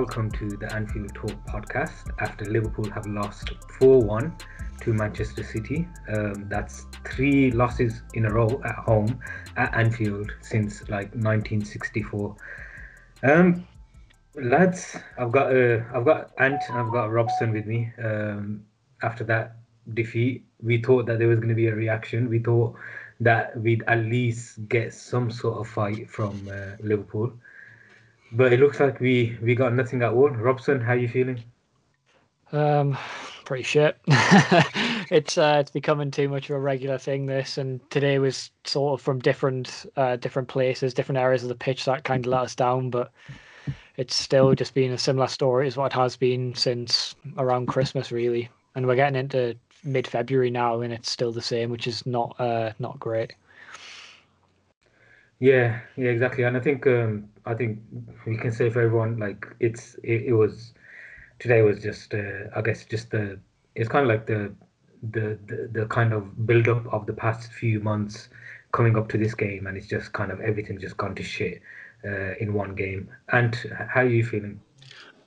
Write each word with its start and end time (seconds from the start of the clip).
welcome 0.00 0.30
to 0.30 0.56
the 0.56 0.74
Anfield 0.74 1.14
Talk 1.14 1.46
podcast. 1.46 2.10
After 2.20 2.46
Liverpool 2.46 2.88
have 2.90 3.04
lost 3.04 3.50
4 3.78 4.00
1 4.00 4.34
to 4.80 4.94
Manchester 4.94 5.44
City, 5.44 5.86
um, 6.08 6.48
that's 6.48 6.86
three 7.06 7.50
losses 7.50 8.00
in 8.14 8.24
a 8.24 8.30
row 8.32 8.62
at 8.64 8.76
home 8.76 9.20
at 9.58 9.74
Anfield 9.74 10.32
since 10.40 10.80
like 10.88 11.12
1964. 11.12 12.34
Um, 13.24 13.68
lads, 14.36 14.96
I've 15.18 15.32
got 15.32 15.54
uh, 15.54 15.80
I've 15.94 16.06
got 16.06 16.30
Ant 16.38 16.62
and 16.70 16.78
I've 16.78 16.92
got 16.92 17.10
Robson 17.10 17.52
with 17.52 17.66
me. 17.66 17.92
Um, 18.02 18.64
after 19.02 19.22
that 19.24 19.56
defeat, 19.92 20.46
we 20.62 20.80
thought 20.80 21.04
that 21.08 21.18
there 21.18 21.28
was 21.28 21.40
going 21.40 21.50
to 21.50 21.54
be 21.54 21.66
a 21.66 21.74
reaction. 21.74 22.30
We 22.30 22.38
thought 22.38 22.74
that 23.20 23.54
we'd 23.60 23.84
at 23.86 23.98
least 23.98 24.66
get 24.66 24.94
some 24.94 25.30
sort 25.30 25.58
of 25.58 25.68
fight 25.68 26.08
from 26.08 26.48
uh, 26.50 26.76
Liverpool 26.82 27.34
but 28.32 28.52
it 28.52 28.60
looks 28.60 28.80
like 28.80 29.00
we 29.00 29.38
we 29.42 29.54
got 29.54 29.72
nothing 29.72 30.02
at 30.02 30.12
all. 30.12 30.30
Robson, 30.30 30.80
how 30.80 30.92
are 30.92 30.96
you 30.96 31.08
feeling? 31.08 31.42
Um, 32.52 32.96
pretty 33.44 33.62
shit. 33.62 33.96
it's 34.06 35.38
uh, 35.38 35.58
it's 35.60 35.70
becoming 35.70 36.10
too 36.10 36.28
much 36.28 36.50
of 36.50 36.56
a 36.56 36.60
regular 36.60 36.98
thing. 36.98 37.26
This 37.26 37.58
and 37.58 37.80
today 37.90 38.18
was 38.18 38.50
sort 38.64 38.98
of 38.98 39.04
from 39.04 39.18
different 39.18 39.86
uh, 39.96 40.16
different 40.16 40.48
places, 40.48 40.94
different 40.94 41.18
areas 41.18 41.42
of 41.42 41.48
the 41.48 41.54
pitch 41.54 41.84
that 41.84 42.04
kind 42.04 42.26
of 42.26 42.30
let 42.30 42.42
us 42.42 42.54
down. 42.54 42.90
But 42.90 43.12
it's 43.96 44.16
still 44.16 44.54
just 44.54 44.74
been 44.74 44.92
a 44.92 44.98
similar 44.98 45.28
story 45.28 45.66
as 45.66 45.76
what 45.76 45.92
it 45.92 45.96
has 45.96 46.16
been 46.16 46.54
since 46.54 47.14
around 47.38 47.66
Christmas, 47.66 48.12
really. 48.12 48.48
And 48.74 48.86
we're 48.86 48.96
getting 48.96 49.18
into 49.18 49.56
mid 49.84 50.06
February 50.06 50.50
now, 50.50 50.80
and 50.80 50.92
it's 50.92 51.10
still 51.10 51.32
the 51.32 51.42
same, 51.42 51.70
which 51.70 51.86
is 51.86 52.06
not 52.06 52.34
uh, 52.38 52.72
not 52.78 52.98
great. 53.00 53.32
Yeah, 55.40 55.80
yeah, 55.96 56.10
exactly. 56.10 56.44
And 56.44 56.56
I 56.56 56.60
think 56.60 56.86
um, 56.86 57.30
I 57.46 57.54
think 57.54 57.80
we 58.26 58.36
can 58.36 58.52
say 58.52 58.70
for 58.70 58.80
everyone 58.82 59.18
like 59.18 59.46
it's 59.58 59.94
it, 60.04 60.24
it 60.26 60.32
was 60.34 60.74
today 61.38 61.62
was 61.62 61.80
just 61.82 62.14
uh, 62.14 62.48
I 62.54 62.62
guess 62.62 62.84
just 62.84 63.10
the 63.10 63.40
it's 63.74 63.88
kind 63.88 64.04
of 64.04 64.08
like 64.08 64.26
the, 64.26 64.54
the 65.02 65.38
the 65.46 65.68
the 65.72 65.86
kind 65.86 66.12
of 66.12 66.46
build 66.46 66.68
up 66.68 66.86
of 66.92 67.06
the 67.06 67.14
past 67.14 67.52
few 67.52 67.80
months 67.80 68.28
coming 68.72 68.96
up 68.98 69.08
to 69.10 69.18
this 69.18 69.34
game, 69.34 69.66
and 69.66 69.76
it's 69.76 69.86
just 69.88 70.12
kind 70.12 70.30
of 70.30 70.40
everything 70.40 70.78
just 70.78 70.96
gone 70.98 71.14
to 71.16 71.22
shit 71.22 71.62
uh, 72.04 72.34
in 72.40 72.52
one 72.54 72.74
game. 72.74 73.10
And 73.32 73.54
how 73.88 74.02
are 74.02 74.06
you 74.08 74.24
feeling? 74.24 74.60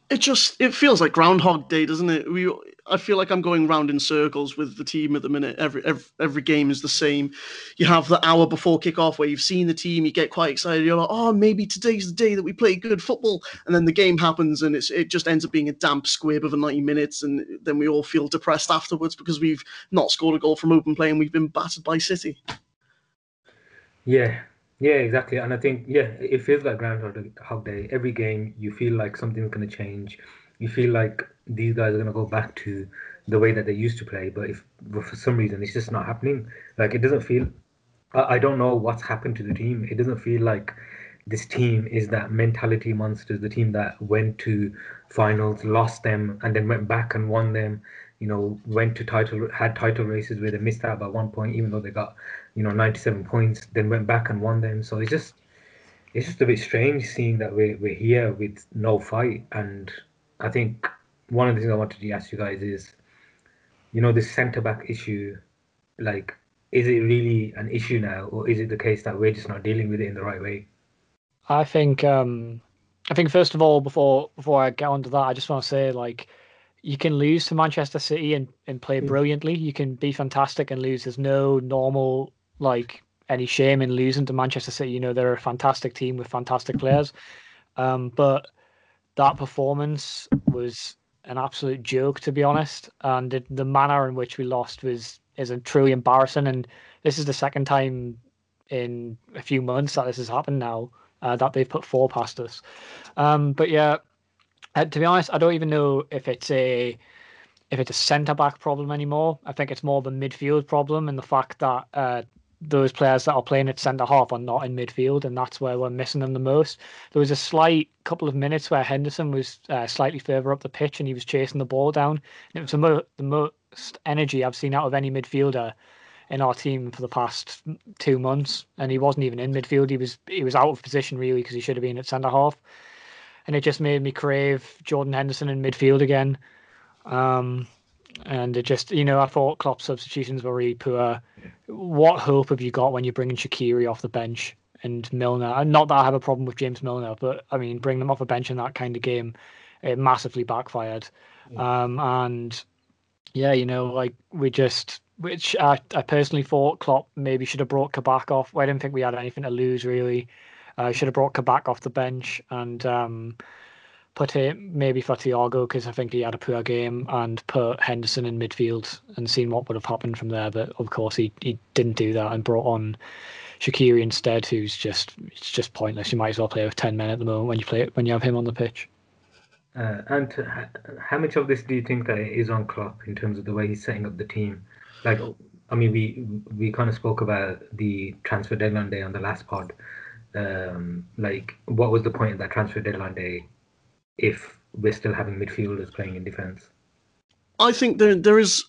It 0.09 0.19
just 0.19 0.59
it 0.59 0.73
feels 0.73 1.01
like 1.01 1.13
Groundhog 1.13 1.69
Day, 1.69 1.85
doesn't 1.85 2.09
it? 2.09 2.31
We 2.31 2.51
I 2.85 2.97
feel 2.97 3.15
like 3.15 3.31
I'm 3.31 3.41
going 3.41 3.67
round 3.67 3.89
in 3.89 3.99
circles 3.99 4.57
with 4.57 4.77
the 4.77 4.83
team 4.83 5.15
at 5.15 5.21
the 5.21 5.29
minute. 5.29 5.57
Every, 5.57 5.83
every 5.85 6.03
every 6.19 6.41
game 6.41 6.69
is 6.69 6.81
the 6.81 6.89
same. 6.89 7.31
You 7.77 7.85
have 7.85 8.07
the 8.09 8.23
hour 8.27 8.45
before 8.45 8.79
kickoff 8.79 9.17
where 9.17 9.27
you've 9.27 9.41
seen 9.41 9.67
the 9.67 9.73
team, 9.73 10.05
you 10.05 10.11
get 10.11 10.29
quite 10.29 10.51
excited. 10.51 10.85
You're 10.85 10.97
like, 10.97 11.07
oh, 11.09 11.31
maybe 11.31 11.65
today's 11.65 12.07
the 12.07 12.13
day 12.13 12.35
that 12.35 12.43
we 12.43 12.51
play 12.51 12.75
good 12.75 13.01
football, 13.01 13.41
and 13.65 13.73
then 13.73 13.85
the 13.85 13.91
game 13.91 14.17
happens, 14.17 14.61
and 14.61 14.75
it's 14.75 14.91
it 14.91 15.09
just 15.09 15.27
ends 15.27 15.45
up 15.45 15.51
being 15.51 15.69
a 15.69 15.73
damp 15.73 16.05
squib 16.05 16.43
of 16.43 16.53
a 16.53 16.57
90 16.57 16.81
minutes, 16.81 17.23
and 17.23 17.45
then 17.63 17.77
we 17.77 17.87
all 17.87 18.03
feel 18.03 18.27
depressed 18.27 18.69
afterwards 18.69 19.15
because 19.15 19.39
we've 19.39 19.63
not 19.91 20.11
scored 20.11 20.35
a 20.35 20.39
goal 20.39 20.57
from 20.57 20.73
open 20.73 20.95
play 20.95 21.09
and 21.09 21.19
we've 21.19 21.31
been 21.31 21.47
battered 21.47 21.83
by 21.83 21.97
City. 21.97 22.37
Yeah, 24.03 24.41
yeah, 24.79 24.93
exactly. 24.95 25.37
And 25.37 25.53
I 25.53 25.57
think 25.57 25.85
yeah, 25.87 26.07
it 26.19 26.41
feels 26.41 26.63
like 26.63 26.77
Groundhog 26.77 27.65
Day. 27.65 27.87
Every 27.91 28.11
game, 28.11 28.53
you 28.59 28.71
feel 28.71 28.93
like 28.93 29.15
something's 29.17 29.49
going 29.51 29.67
to 29.67 29.75
change. 29.75 30.17
You 30.59 30.67
feel 30.69 30.91
like 30.91 31.27
these 31.47 31.75
guys 31.75 31.89
are 31.93 31.97
going 31.97 32.05
to 32.07 32.13
go 32.13 32.25
back 32.25 32.55
to 32.57 32.87
the 33.27 33.39
way 33.39 33.51
that 33.53 33.65
they 33.65 33.73
used 33.73 33.97
to 33.99 34.05
play. 34.05 34.29
But 34.29 34.49
if 34.49 34.63
but 34.81 35.05
for 35.05 35.15
some 35.15 35.37
reason 35.37 35.63
it's 35.63 35.73
just 35.73 35.91
not 35.91 36.05
happening, 36.05 36.47
like 36.77 36.93
it 36.93 36.99
doesn't 36.99 37.21
feel. 37.21 37.47
I, 38.13 38.35
I 38.35 38.39
don't 38.39 38.57
know 38.57 38.75
what's 38.75 39.03
happened 39.03 39.35
to 39.37 39.43
the 39.43 39.53
team. 39.53 39.87
It 39.89 39.97
doesn't 39.97 40.19
feel 40.19 40.41
like 40.41 40.73
this 41.25 41.45
team 41.45 41.87
is 41.87 42.09
that 42.09 42.31
mentality 42.31 42.93
monsters. 42.93 43.39
The 43.41 43.49
team 43.49 43.71
that 43.73 44.01
went 44.01 44.37
to 44.39 44.73
finals, 45.09 45.63
lost 45.63 46.03
them, 46.03 46.39
and 46.43 46.55
then 46.55 46.67
went 46.67 46.87
back 46.87 47.15
and 47.15 47.29
won 47.29 47.53
them. 47.53 47.81
You 48.23 48.29
know, 48.31 48.59
went 48.65 48.95
to 48.97 49.03
title, 49.03 49.49
had 49.51 49.75
title 49.75 50.05
races 50.05 50.39
where 50.39 50.51
they 50.51 50.57
missed 50.57 50.85
out 50.85 50.99
by 50.99 51.07
one 51.07 51.29
point, 51.29 51.55
even 51.57 51.71
though 51.71 51.81
they 51.81 51.89
got, 52.01 52.15
you 52.55 52.63
know, 52.63 52.71
97 52.71 53.25
points. 53.25 53.67
Then 53.73 53.89
went 53.89 54.07
back 54.07 54.29
and 54.29 54.41
won 54.41 54.61
them. 54.61 54.83
So 54.83 54.99
it's 54.99 55.09
just, 55.09 55.33
it's 56.13 56.27
just 56.27 56.41
a 56.41 56.45
bit 56.45 56.59
strange 56.59 57.05
seeing 57.15 57.37
that 57.39 57.51
we're 57.53 57.77
we're 57.77 58.01
here 58.07 58.31
with 58.31 58.65
no 58.73 58.97
fight. 58.97 59.45
And 59.51 59.91
I 60.39 60.49
think 60.49 60.87
one 61.29 61.49
of 61.49 61.55
the 61.55 61.61
things 61.61 61.73
I 61.73 61.75
wanted 61.75 61.99
to 61.99 62.11
ask 62.11 62.31
you 62.31 62.37
guys 62.37 62.61
is, 62.61 62.95
you 63.91 64.01
know, 64.01 64.13
this 64.13 64.31
centre 64.31 64.61
back 64.61 64.89
issue, 64.89 65.37
like, 65.99 66.33
is 66.71 66.87
it 66.87 66.99
really 66.99 67.53
an 67.57 67.69
issue 67.69 67.99
now, 67.99 68.25
or 68.25 68.49
is 68.49 68.59
it 68.59 68.69
the 68.69 68.77
case 68.77 69.03
that 69.03 69.19
we're 69.19 69.33
just 69.33 69.49
not 69.49 69.63
dealing 69.63 69.89
with 69.89 70.01
it 70.01 70.07
in 70.07 70.15
the 70.15 70.23
right 70.23 70.41
way? 70.41 70.67
I 71.49 71.63
think, 71.65 72.03
um, 72.03 72.61
I 73.11 73.13
think 73.15 73.29
first 73.29 73.53
of 73.53 73.61
all, 73.61 73.81
before 73.81 74.29
before 74.35 74.63
I 74.63 74.69
get 74.69 74.87
onto 74.87 75.09
that, 75.09 75.25
I 75.29 75.33
just 75.33 75.49
want 75.49 75.61
to 75.63 75.67
say, 75.67 75.91
like, 75.91 76.27
you 76.83 76.97
can 76.97 77.13
lose 77.13 77.45
to 77.47 77.55
Manchester 77.55 77.97
City 77.97 78.33
and, 78.33 78.47
and 78.67 78.81
play 78.81 78.99
hmm. 78.99 79.07
brilliantly. 79.07 79.55
You 79.55 79.73
can 79.73 79.95
be 79.95 80.11
fantastic 80.11 80.69
and 80.69 80.81
lose. 80.81 81.05
There's 81.05 81.17
no 81.17 81.57
normal 81.59 82.31
like 82.59 83.01
any 83.29 83.45
shame 83.45 83.81
in 83.81 83.93
losing 83.93 84.25
to 84.27 84.33
Manchester 84.33 84.69
City. 84.69 84.91
You 84.91 84.99
know, 84.99 85.13
they're 85.13 85.33
a 85.33 85.39
fantastic 85.39 85.93
team 85.93 86.17
with 86.17 86.27
fantastic 86.27 86.77
players. 86.77 87.13
Um, 87.77 88.09
but 88.09 88.49
that 89.15 89.37
performance 89.37 90.27
was 90.51 90.97
an 91.23 91.37
absolute 91.37 91.81
joke, 91.81 92.19
to 92.19 92.33
be 92.33 92.43
honest. 92.43 92.89
And 93.01 93.31
the, 93.31 93.43
the 93.49 93.65
manner 93.65 94.07
in 94.07 94.13
which 94.13 94.37
we 94.37 94.43
lost 94.43 94.83
was 94.83 95.19
is 95.37 95.49
a 95.49 95.57
truly 95.57 95.93
embarrassing. 95.93 96.47
And 96.47 96.67
this 97.03 97.17
is 97.17 97.25
the 97.25 97.33
second 97.33 97.65
time 97.65 98.19
in 98.69 99.17
a 99.35 99.41
few 99.41 99.61
months 99.61 99.95
that 99.95 100.05
this 100.05 100.17
has 100.17 100.27
happened 100.27 100.59
now 100.59 100.91
uh, 101.21 101.37
that 101.37 101.53
they've 101.53 101.67
put 101.67 101.85
four 101.85 102.09
past 102.09 102.39
us. 102.41 102.61
Um, 103.15 103.53
but 103.53 103.69
yeah, 103.69 103.97
uh, 104.75 104.85
to 104.85 104.99
be 104.99 105.05
honest, 105.05 105.29
I 105.33 105.37
don't 105.37 105.53
even 105.53 105.69
know 105.69 106.03
if 106.11 106.27
it's 106.27 106.51
a 106.51 106.97
if 107.71 107.79
it's 107.79 107.89
a 107.89 107.93
centre 107.93 108.35
back 108.35 108.59
problem 108.59 108.91
anymore. 108.91 109.39
I 109.45 109.51
think 109.51 109.71
it's 109.71 109.83
more 109.83 109.97
of 109.97 110.07
a 110.07 110.11
midfield 110.11 110.67
problem, 110.67 111.09
and 111.09 111.17
the 111.17 111.23
fact 111.23 111.59
that 111.59 111.85
uh, 111.93 112.21
those 112.69 112.91
players 112.91 113.25
that 113.25 113.33
are 113.33 113.41
playing 113.41 113.69
at 113.69 113.79
centre 113.79 114.05
half 114.05 114.31
are 114.31 114.39
not 114.39 114.65
in 114.65 114.75
midfield, 114.75 115.25
and 115.25 115.37
that's 115.37 115.59
where 115.59 115.77
we're 115.77 115.89
missing 115.89 116.21
them 116.21 116.33
the 116.33 116.39
most. 116.39 116.79
There 117.11 117.19
was 117.19 117.31
a 117.31 117.35
slight 117.35 117.89
couple 118.03 118.27
of 118.27 118.35
minutes 118.35 118.69
where 118.69 118.83
Henderson 118.83 119.31
was 119.31 119.59
uh, 119.69 119.87
slightly 119.87 120.19
further 120.19 120.51
up 120.51 120.61
the 120.61 120.69
pitch 120.69 120.99
and 120.99 121.07
he 121.07 121.13
was 121.13 121.25
chasing 121.25 121.59
the 121.59 121.65
ball 121.65 121.91
down. 121.91 122.21
And 122.53 122.55
it 122.55 122.61
was 122.61 122.71
the, 122.71 122.77
mo- 122.77 123.03
the 123.17 123.23
most 123.23 123.97
energy 124.05 124.43
I've 124.43 124.55
seen 124.55 124.73
out 124.73 124.85
of 124.85 124.93
any 124.93 125.11
midfielder 125.11 125.73
in 126.29 126.41
our 126.41 126.53
team 126.53 126.91
for 126.91 127.01
the 127.01 127.07
past 127.07 127.61
two 127.99 128.17
months, 128.17 128.65
and 128.77 128.91
he 128.91 128.97
wasn't 128.97 129.25
even 129.25 129.39
in 129.39 129.53
midfield. 129.53 129.89
He 129.89 129.97
was 129.97 130.17
he 130.27 130.43
was 130.43 130.55
out 130.55 130.69
of 130.69 130.81
position 130.81 131.17
really 131.17 131.41
because 131.41 131.55
he 131.55 131.61
should 131.61 131.75
have 131.75 131.83
been 131.83 131.97
at 131.97 132.05
centre 132.05 132.29
half, 132.29 132.57
and 133.47 133.55
it 133.55 133.61
just 133.61 133.81
made 133.81 134.01
me 134.01 134.11
crave 134.11 134.77
Jordan 134.83 135.13
Henderson 135.13 135.49
in 135.49 135.61
midfield 135.61 136.01
again. 136.01 136.37
Um, 137.05 137.67
and 138.25 138.55
it 138.55 138.63
just 138.63 138.91
you 138.91 139.03
know 139.03 139.19
I 139.19 139.25
thought 139.25 139.57
Klopp's 139.57 139.85
substitutions 139.85 140.43
were 140.43 140.53
really 140.53 140.75
poor. 140.75 141.21
What 141.67 142.19
hope 142.19 142.49
have 142.49 142.61
you 142.61 142.71
got 142.71 142.93
when 142.93 143.03
you're 143.03 143.13
bringing 143.13 143.35
Shaqiri 143.35 143.89
off 143.89 144.01
the 144.01 144.09
bench 144.09 144.55
and 144.83 145.11
Milner? 145.11 145.65
Not 145.65 145.87
that 145.87 145.95
I 145.95 146.05
have 146.05 146.13
a 146.13 146.19
problem 146.19 146.45
with 146.45 146.55
James 146.55 146.83
Milner, 146.83 147.15
but 147.19 147.45
I 147.51 147.57
mean 147.57 147.79
bring 147.79 147.99
them 147.99 148.11
off 148.11 148.21
a 148.21 148.25
bench 148.25 148.51
in 148.51 148.57
that 148.57 148.75
kind 148.75 148.95
of 148.95 149.01
game, 149.01 149.33
it 149.81 149.97
massively 149.97 150.43
backfired. 150.43 151.07
Yeah. 151.51 151.83
Um, 151.83 151.99
and 151.99 152.63
yeah, 153.33 153.53
you 153.53 153.65
know, 153.65 153.87
like 153.87 154.13
we 154.31 154.49
just 154.49 155.01
which 155.17 155.55
I, 155.59 155.79
I 155.93 156.01
personally 156.01 156.43
thought 156.43 156.79
Klopp 156.79 157.07
maybe 157.15 157.45
should 157.45 157.59
have 157.59 157.69
brought 157.69 157.93
Kabak 157.93 158.31
off. 158.31 158.55
I 158.55 158.65
didn't 158.65 158.81
think 158.81 158.93
we 158.93 159.01
had 159.01 159.15
anything 159.15 159.43
to 159.43 159.49
lose 159.49 159.85
really. 159.85 160.27
I 160.77 160.89
uh, 160.89 160.91
should 160.91 161.07
have 161.07 161.13
brought 161.13 161.33
Kabak 161.33 161.69
off 161.69 161.81
the 161.81 161.89
bench 161.89 162.41
and 162.49 162.85
um, 162.85 163.37
put 164.15 164.31
him 164.31 164.71
maybe 164.73 165.01
for 165.01 165.15
Thiago 165.15 165.67
because 165.67 165.87
I 165.87 165.91
think 165.91 166.13
he 166.13 166.21
had 166.21 166.35
a 166.35 166.39
poor 166.39 166.63
game 166.63 167.05
and 167.09 167.45
put 167.47 167.79
Henderson 167.79 168.25
in 168.25 168.39
midfield 168.39 168.99
and 169.15 169.29
seen 169.29 169.49
what 169.49 169.67
would 169.67 169.75
have 169.75 169.85
happened 169.85 170.17
from 170.17 170.29
there. 170.29 170.51
But 170.51 170.71
of 170.79 170.89
course, 170.89 171.15
he, 171.15 171.31
he 171.41 171.57
didn't 171.73 171.97
do 171.97 172.13
that 172.13 172.31
and 172.31 172.43
brought 172.43 172.65
on 172.65 172.97
Shaqiri 173.59 174.01
instead, 174.01 174.45
who's 174.45 174.75
just 174.75 175.15
it's 175.27 175.51
just 175.51 175.73
pointless. 175.73 176.11
You 176.11 176.17
might 176.17 176.29
as 176.29 176.39
well 176.39 176.47
play 176.47 176.65
with 176.65 176.75
ten 176.75 176.97
men 176.97 177.09
at 177.09 177.19
the 177.19 177.25
moment 177.25 177.47
when 177.47 177.59
you 177.59 177.65
play 177.65 177.81
it 177.81 177.95
when 177.95 178.05
you 178.05 178.13
have 178.13 178.23
him 178.23 178.35
on 178.35 178.43
the 178.43 178.53
pitch. 178.53 178.89
Uh, 179.75 180.01
and 180.07 180.33
how 180.99 181.17
much 181.17 181.35
of 181.35 181.47
this 181.47 181.63
do 181.63 181.73
you 181.73 181.81
think 181.81 182.05
that 182.05 182.19
is 182.19 182.49
on 182.49 182.67
Klopp 182.67 182.99
in 183.07 183.15
terms 183.15 183.39
of 183.39 183.45
the 183.45 183.53
way 183.53 183.67
he's 183.67 183.83
setting 183.83 184.05
up 184.05 184.17
the 184.17 184.25
team? 184.25 184.63
Like, 185.03 185.19
I 185.69 185.75
mean, 185.75 185.91
we 185.91 186.27
we 186.57 186.71
kind 186.71 186.89
of 186.89 186.95
spoke 186.95 187.21
about 187.21 187.63
the 187.71 188.15
transfer 188.23 188.55
deadline 188.55 188.89
day 188.89 189.01
on 189.01 189.13
the 189.13 189.19
last 189.19 189.47
pod. 189.47 189.73
Um, 190.35 191.07
like, 191.17 191.55
what 191.65 191.91
was 191.91 192.03
the 192.03 192.09
point 192.09 192.33
of 192.33 192.37
that 192.39 192.51
transfer 192.51 192.79
deadline 192.79 193.13
day 193.13 193.47
if 194.17 194.57
we're 194.73 194.93
still 194.93 195.13
having 195.13 195.35
midfielders 195.35 195.93
playing 195.93 196.15
in 196.15 196.23
defence? 196.23 196.69
I 197.59 197.71
think 197.71 197.99
there 197.99 198.15
there 198.15 198.39
is 198.39 198.65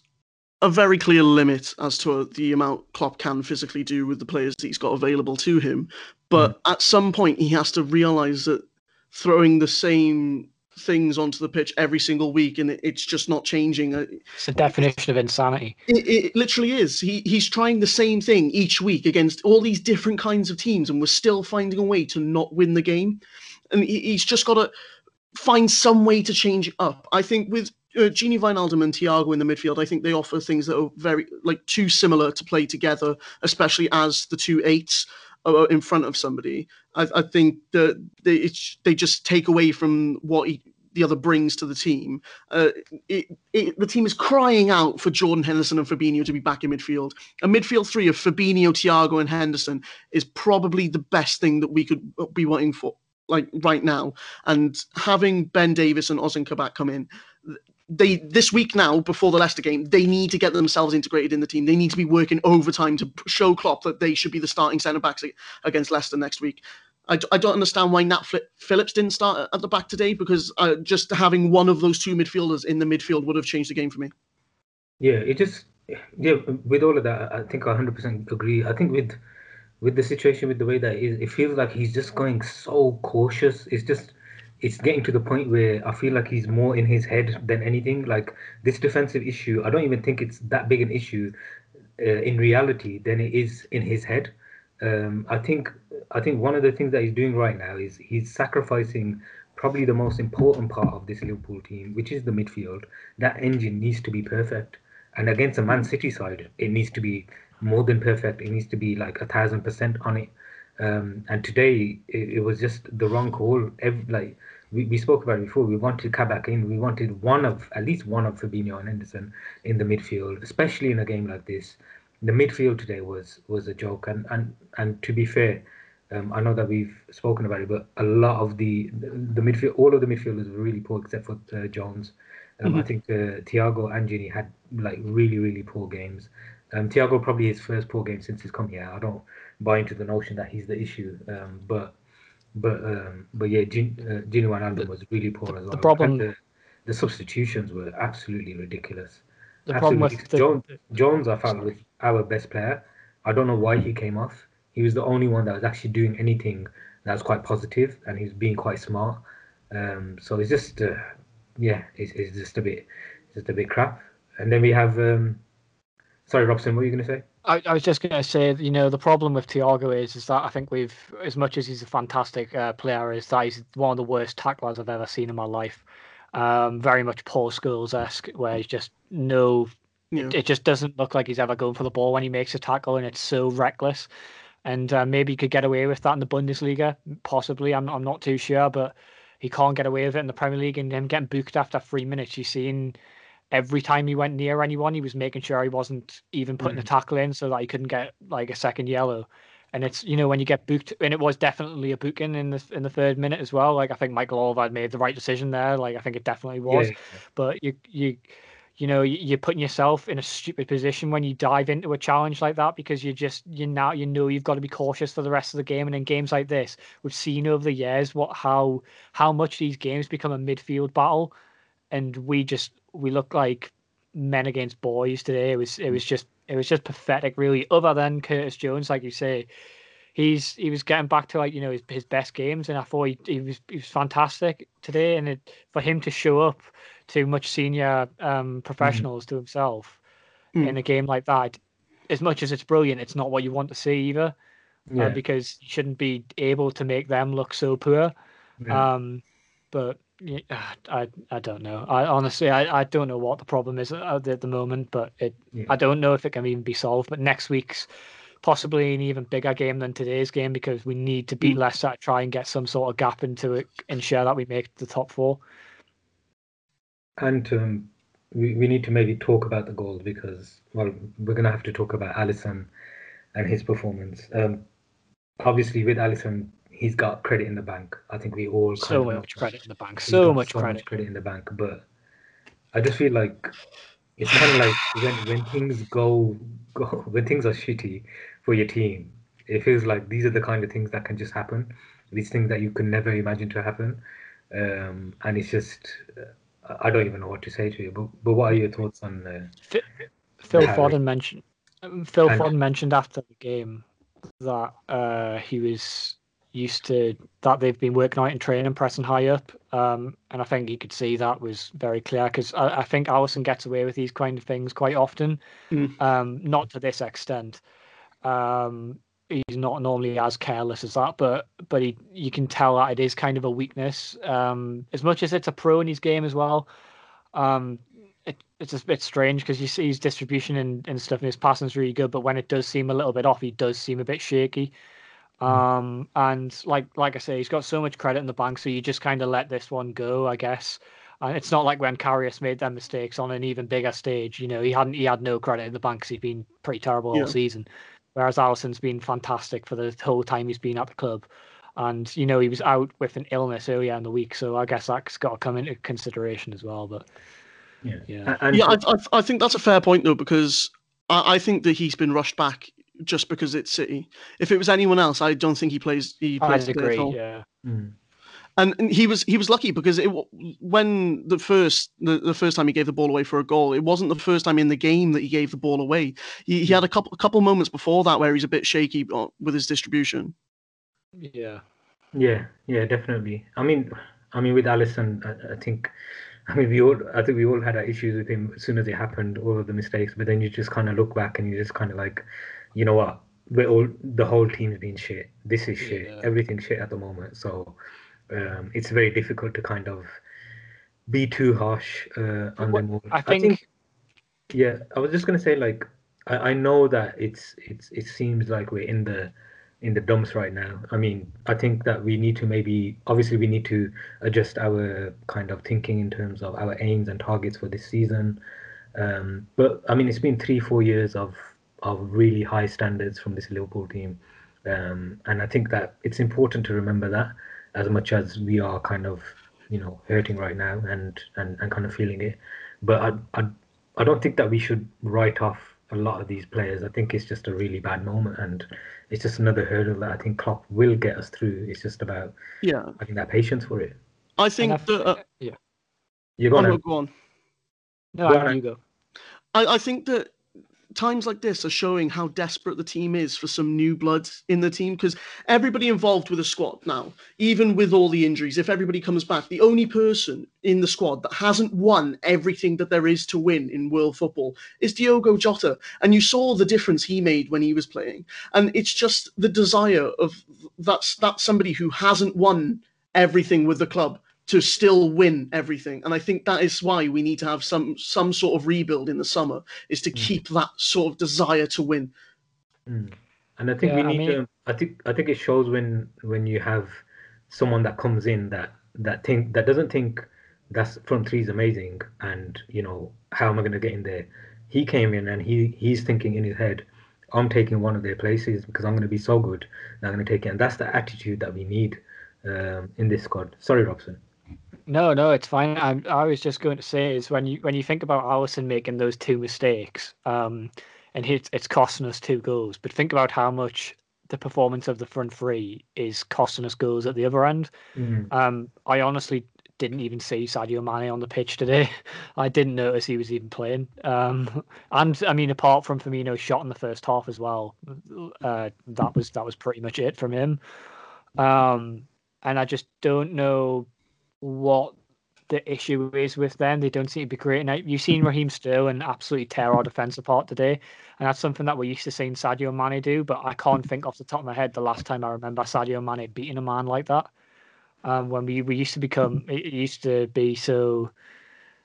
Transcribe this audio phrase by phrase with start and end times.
[0.62, 4.54] a very clear limit as to the amount Klopp can physically do with the players
[4.56, 5.88] that he's got available to him.
[6.30, 6.72] But mm.
[6.72, 8.62] at some point, he has to realise that
[9.12, 10.48] throwing the same
[10.78, 13.94] things onto the pitch every single week and it's just not changing.
[13.94, 15.76] Uh, it's a definition of insanity.
[15.86, 17.00] It, it, literally is.
[17.00, 20.90] He he's trying the same thing each week against all these different kinds of teams,
[20.90, 23.20] and we're still finding a way to not win the game.
[23.70, 24.70] And he, he's just got to
[25.36, 27.06] find some way to change it up.
[27.12, 30.40] I think with uh, Gini Wijnaldum and Thiago in the midfield, I think they offer
[30.40, 35.06] things that are very like too similar to play together, especially as the two eights
[35.70, 36.68] in front of somebody.
[36.94, 38.50] I, I think that they
[38.84, 40.62] they just take away from what he,
[40.94, 42.20] the other brings to the team.
[42.50, 42.68] Uh,
[43.08, 46.64] it, it, the team is crying out for Jordan Henderson and Fabinho to be back
[46.64, 47.12] in midfield.
[47.42, 49.82] A midfield three of Fabinho, Thiago, and Henderson
[50.12, 52.96] is probably the best thing that we could be wanting for
[53.28, 54.14] like right now.
[54.46, 57.08] And having Ben Davies and Ozan Kabak come in,
[57.88, 61.40] they this week now before the Leicester game, they need to get themselves integrated in
[61.40, 61.66] the team.
[61.66, 64.78] They need to be working overtime to show Klopp that they should be the starting
[64.78, 65.24] centre backs
[65.64, 66.62] against Leicester next week.
[67.08, 68.24] I, I don't understand why Nat
[68.56, 72.14] Phillips didn't start at the back today because uh, just having one of those two
[72.14, 74.10] midfielders in the midfield would have changed the game for me.
[75.00, 75.66] Yeah, it just
[76.16, 76.36] yeah.
[76.64, 78.64] With all of that, I think I 100% agree.
[78.64, 79.12] I think with
[79.80, 82.98] with the situation with the way that is, it feels like he's just going so
[83.02, 83.66] cautious.
[83.66, 84.14] It's just
[84.60, 87.62] it's getting to the point where I feel like he's more in his head than
[87.62, 88.06] anything.
[88.06, 91.32] Like this defensive issue, I don't even think it's that big an issue
[92.00, 94.32] uh, in reality than it is in his head.
[94.84, 95.72] Um, I think
[96.10, 99.22] I think one of the things that he's doing right now is he's sacrificing
[99.56, 102.84] probably the most important part of this Liverpool team, which is the midfield.
[103.18, 104.76] That engine needs to be perfect,
[105.16, 107.26] and against a Man City side, it needs to be
[107.62, 108.42] more than perfect.
[108.42, 110.28] It needs to be like a thousand percent on it.
[110.78, 113.70] Um, and today it, it, was just the wrong call.
[113.78, 114.36] Every, like
[114.72, 115.64] we, we spoke about before.
[115.64, 116.68] We wanted Kabak in.
[116.68, 119.32] We wanted one of at least one of Fabinho and Henderson
[119.62, 121.76] in the midfield, especially in a game like this.
[122.22, 124.06] The midfield today was was a joke.
[124.08, 125.62] And and and to be fair,
[126.12, 129.78] um, I know that we've spoken about it, but a lot of the the midfield,
[129.78, 132.12] all of the midfielders were really poor except for uh, Jones.
[132.62, 132.80] Um, mm-hmm.
[132.80, 136.28] I think uh, Thiago and Gini had like really really poor games.
[136.72, 138.90] Um, Thiago probably his first poor game since he's come here.
[138.92, 139.22] I don't
[139.60, 141.94] buy into the notion that he's the issue, um, but
[142.54, 145.70] but um, but yeah, Gin, uh, Gini Wijnaldum was really poor as well.
[145.70, 146.36] The problem, the,
[146.84, 149.22] the, substitutions were absolutely ridiculous.
[149.66, 149.98] The absolutely.
[149.98, 152.84] problem with the, Jones, Jones, I found our best player.
[153.24, 154.46] I don't know why he came off.
[154.72, 156.66] He was the only one that was actually doing anything
[157.04, 159.18] that was quite positive, and he was being quite smart.
[159.74, 160.94] Um, so it's just, uh,
[161.58, 162.86] yeah, it's, it's just a bit,
[163.34, 164.02] just a bit crap.
[164.38, 165.38] And then we have, um,
[166.26, 167.22] sorry, Robson, what were you going to say?
[167.44, 170.26] I, I, was just going to say, you know, the problem with Thiago is, is
[170.26, 173.62] that I think we've, as much as he's a fantastic uh, player, is that he's
[173.74, 175.84] one of the worst tacklers I've ever seen in my life.
[176.32, 179.68] Um, very much Paul Scholes esque, where he's just no,
[180.16, 180.26] yeah.
[180.26, 182.54] it, it, just doesn't look like he's ever going for the ball when he makes
[182.54, 184.08] a tackle, and it's so reckless.
[184.64, 187.74] And uh, maybe he could get away with that in the Bundesliga, possibly.
[187.74, 188.94] I'm, I'm not too sure, but
[189.38, 190.78] he can't get away with it in the Premier League.
[190.78, 192.94] And him getting booked after three minutes, you've seen
[193.52, 196.80] every time he went near anyone, he was making sure he wasn't even putting mm.
[196.80, 199.28] a tackle in so that he couldn't get like a second yellow.
[199.74, 202.50] And it's you know when you get booked, and it was definitely a booking in
[202.50, 203.74] the in the third minute as well.
[203.74, 205.76] Like I think Michael Oliver made the right decision there.
[205.76, 206.88] Like I think it definitely was.
[206.88, 206.96] Yeah.
[207.34, 208.16] But you you
[208.76, 212.42] you know you're putting yourself in a stupid position when you dive into a challenge
[212.42, 215.22] like that because you just you now you know you've got to be cautious for
[215.22, 218.14] the rest of the game and in games like this we've seen over the years
[218.14, 218.82] what how
[219.12, 221.32] how much these games become a midfield battle
[221.90, 223.72] and we just we look like
[224.14, 225.52] men against boys today.
[225.52, 227.66] It was it was just it was just pathetic, really.
[227.70, 229.46] Other than Curtis Jones, like you say,
[230.12, 232.82] he's he was getting back to like you know his, his best games, and I
[232.82, 235.16] thought he, he was he was fantastic today.
[235.16, 236.62] And it, for him to show up
[237.08, 239.28] to much senior um, professionals mm.
[239.28, 239.98] to himself
[240.54, 240.68] mm.
[240.68, 241.58] in a game like that,
[242.10, 244.34] as much as it's brilliant, it's not what you want to see either,
[244.90, 245.06] uh, yeah.
[245.06, 248.12] uh, because you shouldn't be able to make them look so poor.
[248.64, 248.94] Yeah.
[248.94, 249.22] Um,
[249.70, 250.40] but yeah,
[250.88, 251.84] I I don't know.
[251.88, 255.34] I honestly I, I don't know what the problem is at, the moment, but it
[255.52, 255.64] yeah.
[255.68, 257.10] I don't know if it can even be solved.
[257.10, 257.88] But next week's
[258.42, 261.60] possibly an even bigger game than today's game because we need to beat mm.
[261.60, 264.86] Leicester try and get some sort of gap into it, ensure that we make the
[264.86, 265.38] top four.
[267.18, 267.90] And um,
[268.32, 271.72] we we need to maybe talk about the goals because well we're gonna have to
[271.72, 272.66] talk about Alisson
[273.34, 274.28] and his performance.
[274.34, 274.64] Um,
[275.40, 277.96] obviously with Alisson he's got credit in the bank.
[278.10, 280.00] I think we all so much credit in the bank.
[280.00, 280.74] So much so credit.
[280.74, 281.48] much credit in the bank.
[281.52, 281.84] But
[282.74, 283.48] I just feel like
[284.16, 286.36] it's kind of like when when things go
[286.74, 288.02] go when things are shitty
[288.42, 289.12] for your team,
[289.46, 291.72] it feels like these are the kind of things that can just happen.
[292.12, 294.00] These things that you can never imagine to happen,
[294.54, 295.80] um, and it's just
[296.80, 297.90] I don't even know what to say to you.
[297.90, 299.26] But but what are your thoughts on?
[299.26, 299.82] Uh, Phil,
[300.38, 301.42] Phil Foden mentioned.
[302.06, 303.84] Phil and, Foden mentioned after the game
[304.40, 306.16] that uh, he was
[306.52, 309.52] used to that they've been working out in training, pressing high up.
[309.72, 313.08] Um, and I think you could see that was very clear because I, I, think
[313.08, 315.40] Alisson gets away with these kind of things quite often,
[315.70, 316.00] mm.
[316.00, 317.60] um, not to this extent.
[318.22, 322.92] Um, he's not normally as careless as that, but but he you can tell that
[322.92, 324.16] it is kind of a weakness.
[324.22, 326.68] Um, as much as it's a pro in his game as well,
[327.32, 327.78] um,
[328.26, 331.36] it, it's a bit strange because you see his distribution and, and stuff and his
[331.36, 333.78] passing is really good, but when it does seem a little bit off, he does
[333.78, 334.72] seem a bit shaky.
[335.40, 335.46] Hmm.
[335.46, 338.68] Um, and like like I say, he's got so much credit in the bank, so
[338.70, 340.78] you just kind of let this one go, I guess.
[341.20, 344.40] And it's not like when Karius made them mistakes on an even bigger stage.
[344.40, 346.80] You know, he hadn't he had no credit in the bank because he's been pretty
[346.80, 347.22] terrible yeah.
[347.22, 347.66] all season.
[348.14, 351.26] Whereas Alisson's been fantastic for the whole time he's been at the club.
[351.76, 354.64] And you know he was out with an illness earlier in the week, so I
[354.64, 356.86] guess that's got to come into consideration as well.
[356.86, 357.08] But
[357.82, 358.66] yeah, yeah, and, yeah.
[358.66, 360.70] I, I, I, think that's a fair point though because
[361.10, 362.70] I, I think that he's been rushed back
[363.02, 364.08] just because it's City.
[364.38, 366.14] If it was anyone else, I don't think he plays.
[366.20, 366.96] He plays I agree.
[367.12, 367.42] Yeah.
[367.66, 367.94] Mm
[368.56, 370.08] and, and he was he was lucky because it
[370.60, 373.72] when the first the, the first time he gave the ball away for a goal,
[373.72, 376.14] it wasn't the first time in the game that he gave the ball away.
[376.44, 379.06] He, he had a couple a couple moments before that where he's a bit shaky
[379.12, 380.34] uh, with his distribution.
[381.18, 381.60] Yeah,
[382.12, 383.44] yeah, yeah, definitely.
[383.56, 383.90] I mean,
[384.32, 385.90] I mean with Alisson, I, I think.
[386.46, 388.76] I mean, we all, I think we all had our issues with him as soon
[388.76, 390.12] as it happened, all of the mistakes.
[390.14, 392.22] But then you just kind of look back and you just kind of like,
[392.74, 393.20] you know what?
[393.48, 395.30] We're all the whole team's been shit.
[395.46, 396.10] This is shit.
[396.10, 396.20] Yeah.
[396.22, 397.38] Everything's shit at the moment.
[397.38, 397.74] So
[398.30, 400.06] um, it's very difficult to kind of
[401.10, 403.00] be too harsh uh, on what, them.
[403.12, 403.68] I think, I think,
[404.52, 405.86] yeah, I was just gonna say like
[406.26, 409.32] I, I know that it's it's it seems like we're in the
[409.82, 410.80] in the dumps right now.
[410.90, 415.14] I mean, I think that we need to maybe obviously we need to adjust our
[415.26, 418.40] kind of thinking in terms of our aims and targets for this season.
[418.96, 421.34] Um, but I mean, it's been three four years of
[421.82, 424.18] of really high standards from this Liverpool team,
[424.64, 427.32] um, and I think that it's important to remember that
[427.74, 429.22] as much as we are kind of
[429.68, 432.38] you know hurting right now and and, and kind of feeling it.
[432.82, 433.46] But I, I
[433.96, 435.58] i don't think that we should write off
[435.90, 436.82] a lot of these players.
[436.82, 438.64] I think it's just a really bad moment and
[439.10, 441.66] it's just another hurdle that i think Klopp will get us through.
[441.68, 442.84] It's just about yeah.
[442.98, 443.96] having that patience for it.
[444.38, 445.54] I think that uh, yeah.
[446.36, 447.08] You're gonna go on.
[448.14, 448.56] No go on.
[448.56, 448.76] you go.
[449.54, 450.30] I, I think that
[450.94, 454.60] times like this are showing how desperate the team is for some new blood in
[454.60, 455.16] the team because
[455.48, 459.48] everybody involved with the squad now, even with all the injuries, if everybody comes back,
[459.48, 463.70] the only person in the squad that hasn't won everything that there is to win
[463.70, 465.78] in world football is Diogo Jota.
[466.00, 468.24] And you saw the difference he made when he was playing.
[468.52, 470.34] And it's just the desire of
[470.78, 472.80] that's that's somebody who hasn't won
[473.14, 476.02] everything with the club to still win everything.
[476.04, 479.08] And I think that is why we need to have some some sort of rebuild
[479.08, 480.16] in the summer is to mm.
[480.16, 482.12] keep that sort of desire to win.
[482.88, 483.12] Mm.
[483.58, 484.28] And I think yeah, we need I mean...
[484.28, 484.48] to.
[484.66, 486.88] I think I think it shows when when you have
[487.48, 490.26] someone that comes in that that think that doesn't think
[490.70, 494.02] that's front three is amazing and you know how am I going to get in
[494.02, 494.26] there.
[494.68, 496.84] He came in and he he's thinking in his head.
[497.32, 499.66] I'm taking one of their places because I'm going to be so good.
[500.02, 501.98] I'm going to take it, and that's the attitude that we need
[502.44, 503.56] um, in this squad.
[503.58, 504.18] Sorry, Robson.
[504.86, 505.78] No, no, it's fine.
[505.78, 508.66] I, I was just going to say is when you when you think about Alisson
[508.66, 510.70] making those two mistakes, um,
[511.14, 512.76] and it's it's costing us two goals.
[512.76, 513.96] But think about how much
[514.28, 517.70] the performance of the front three is costing us goals at the other end.
[517.96, 518.32] Mm-hmm.
[518.36, 519.46] Um, I honestly
[519.78, 521.90] didn't even see Sadio Mane on the pitch today.
[522.36, 523.88] I didn't notice he was even playing.
[524.04, 527.74] Um, and I mean, apart from Firmino's shot in the first half as well,
[528.42, 530.60] uh, that was that was pretty much it from him.
[531.38, 532.02] Um,
[532.42, 533.86] and I just don't know
[534.44, 534.94] what
[535.48, 536.80] the issue is with them.
[536.80, 537.64] They don't seem to be great.
[537.64, 540.80] Now, you've seen Raheem Sterling absolutely tear our defence apart today,
[541.18, 543.24] and that's something that we're used to seeing Sadio Mane do.
[543.24, 545.62] But I can't think off the top of my head the last time I remember
[545.62, 547.26] Sadio Mane beating a man like that.
[548.04, 551.10] Um, when we, we used to become, it used to be so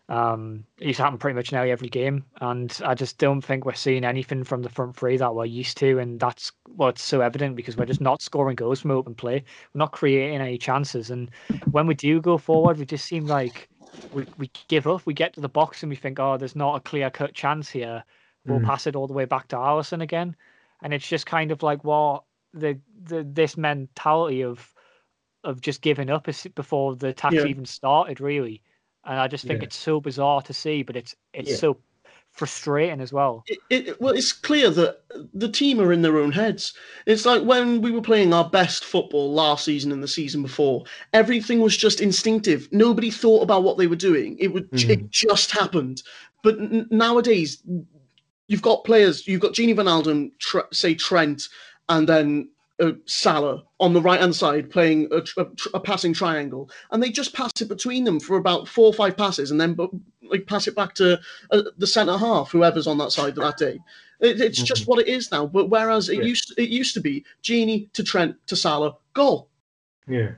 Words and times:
um, 0.10 0.64
it's 0.80 0.98
happened 0.98 1.20
pretty 1.20 1.36
much 1.36 1.52
nearly 1.52 1.70
every 1.70 1.88
game, 1.88 2.26
and 2.42 2.76
I 2.84 2.96
just 2.96 3.20
don't 3.20 3.42
think 3.42 3.64
we're 3.64 3.76
seeing 3.76 4.04
anything 4.04 4.44
from 4.44 4.64
the 4.64 4.70
front 4.70 4.96
three 4.96 5.18
that 5.18 5.36
we're 5.36 5.46
used 5.46 5.78
to, 5.78 6.00
and 6.00 6.20
that's 6.20 6.52
what's 6.76 7.04
so 7.04 7.22
evident 7.22 7.56
because 7.56 7.78
we're 7.78 7.86
just 7.86 8.02
not 8.02 8.24
scoring 8.24 8.56
goals 8.56 8.80
from 8.82 8.90
open 8.90 9.14
play. 9.14 9.44
We're 9.74 9.80
not 9.80 9.92
creating 9.92 10.42
any 10.42 10.58
chances, 10.58 11.12
and 11.12 11.30
when 11.70 11.86
we 11.86 11.94
do 11.94 12.22
go 12.22 12.40
forward, 12.40 12.80
we 12.80 12.88
just 12.88 13.06
seem 13.06 13.28
like 13.28 13.70
we, 14.12 14.26
we 14.40 14.50
give 14.68 14.88
up. 14.88 15.06
We 15.06 15.14
get 15.14 15.34
to 15.34 15.42
the 15.42 15.48
box 15.48 15.84
and 15.84 15.92
we 15.92 15.96
think, 15.96 16.20
oh, 16.20 16.38
there's 16.38 16.56
not 16.56 16.76
a 16.76 16.80
clear 16.80 17.12
cut 17.12 17.36
chance 17.36 17.70
here. 17.70 18.04
We'll 18.48 18.60
mm. 18.60 18.66
pass 18.66 18.88
it 18.88 18.96
all 18.96 19.06
the 19.06 19.14
way 19.14 19.26
back 19.26 19.48
to 19.50 19.58
Alisson 19.58 20.02
again, 20.02 20.36
and 20.82 20.92
it's 20.92 21.08
just 21.08 21.28
kind 21.28 21.52
of 21.52 21.62
like 21.62 21.84
what 21.84 22.24
the 22.52 22.80
the 23.04 23.24
this 23.32 23.58
mentality 23.58 24.44
of 24.44 24.74
of 25.44 25.62
just 25.62 25.82
giving 25.82 26.10
up 26.10 26.28
before 26.56 26.96
the 26.96 27.10
attacks 27.10 27.36
yeah. 27.36 27.46
even 27.46 27.66
started, 27.66 28.20
really 28.20 28.64
and 29.06 29.20
I 29.20 29.28
just 29.28 29.46
think 29.46 29.62
yeah. 29.62 29.66
it's 29.66 29.78
so 29.78 30.00
bizarre 30.00 30.42
to 30.44 30.54
see, 30.54 30.84
but 30.84 30.96
it's 30.96 31.16
it's 31.34 31.52
yeah. 31.52 31.56
so 31.58 31.78
frustrating 32.32 33.02
as 33.02 33.12
well. 33.12 33.44
It, 33.48 33.60
it, 33.70 34.02
well, 34.02 34.14
it's 34.14 34.32
clear 34.32 34.70
that 34.70 35.02
the 35.34 35.50
team 35.50 35.80
are 35.82 35.92
in 35.92 36.02
their 36.02 36.18
own 36.18 36.32
heads. 36.32 36.74
It's 37.06 37.26
like 37.26 37.44
when 37.44 37.82
we 37.82 37.92
were 37.92 38.02
playing 38.02 38.34
our 38.34 38.50
best 38.50 38.86
football 38.86 39.34
last 39.34 39.66
season 39.66 39.92
and 39.92 40.04
the 40.04 40.08
season 40.08 40.42
before. 40.42 40.84
Everything 41.14 41.60
was 41.60 41.76
just 41.76 42.02
instinctive. 42.02 42.70
Nobody 42.72 43.12
thought 43.12 43.44
about 43.44 43.64
what 43.64 43.78
they 43.78 43.88
were 43.88 43.96
doing. 43.96 44.38
It 44.40 44.54
would 44.54 44.70
mm-hmm. 44.72 44.92
it 44.92 45.10
just 45.10 45.52
happened. 45.52 46.04
But 46.44 46.60
n- 46.60 46.88
nowadays, 46.92 47.62
you've 48.48 48.62
got 48.62 48.86
players. 48.86 49.28
You've 49.28 49.42
got 49.42 49.54
Gini 49.54 49.76
Wijnaldum, 49.76 50.32
say 50.74 50.96
Trent, 50.96 51.44
and 51.90 52.08
then 52.08 52.50
uh, 52.80 52.92
Salah 53.06 53.64
on 53.80 53.94
the 53.94 54.02
right 54.02 54.20
hand 54.20 54.36
side 54.36 54.70
playing 54.70 55.08
a, 55.12 55.22
a, 55.42 55.48
a, 55.74 55.80
passing 55.80 56.14
triangle, 56.14 56.70
and 56.92 57.02
they 57.02 57.10
just 57.10 57.34
pass 57.34 57.52
it 57.62 57.68
between 57.68 58.04
them 58.04 58.20
for 58.20 58.38
about 58.38 58.68
four 58.68 58.86
or 58.86 58.94
five 58.94 59.18
passes, 59.18 59.52
and 59.52 59.60
then 59.60 59.78
like 60.24 60.46
pass 60.48 60.68
it 60.68 60.76
back 60.76 60.94
to 60.96 61.20
uh, 61.52 61.62
the 61.78 61.88
centre 61.88 62.18
half, 62.18 62.52
whoever's 62.52 62.88
on 62.88 62.98
that 62.98 63.12
side 63.12 63.36
that 63.36 63.58
day. 63.58 63.80
It, 64.20 64.42
it's 64.42 64.62
just 64.62 64.88
what 64.88 65.00
it 65.00 65.08
is 65.08 65.32
now. 65.32 65.46
But 65.46 65.70
whereas 65.70 66.10
it 66.10 66.18
Yeah. 66.18 66.24
used 66.24 66.54
it 66.58 66.70
used 66.70 66.94
to 66.94 67.02
be 67.02 67.26
Gini 67.44 67.92
to 67.94 68.04
Trent 68.04 68.36
to 68.48 68.56
Salah, 68.56 68.96
goal. 69.14 69.50
Yeah. 70.08 70.32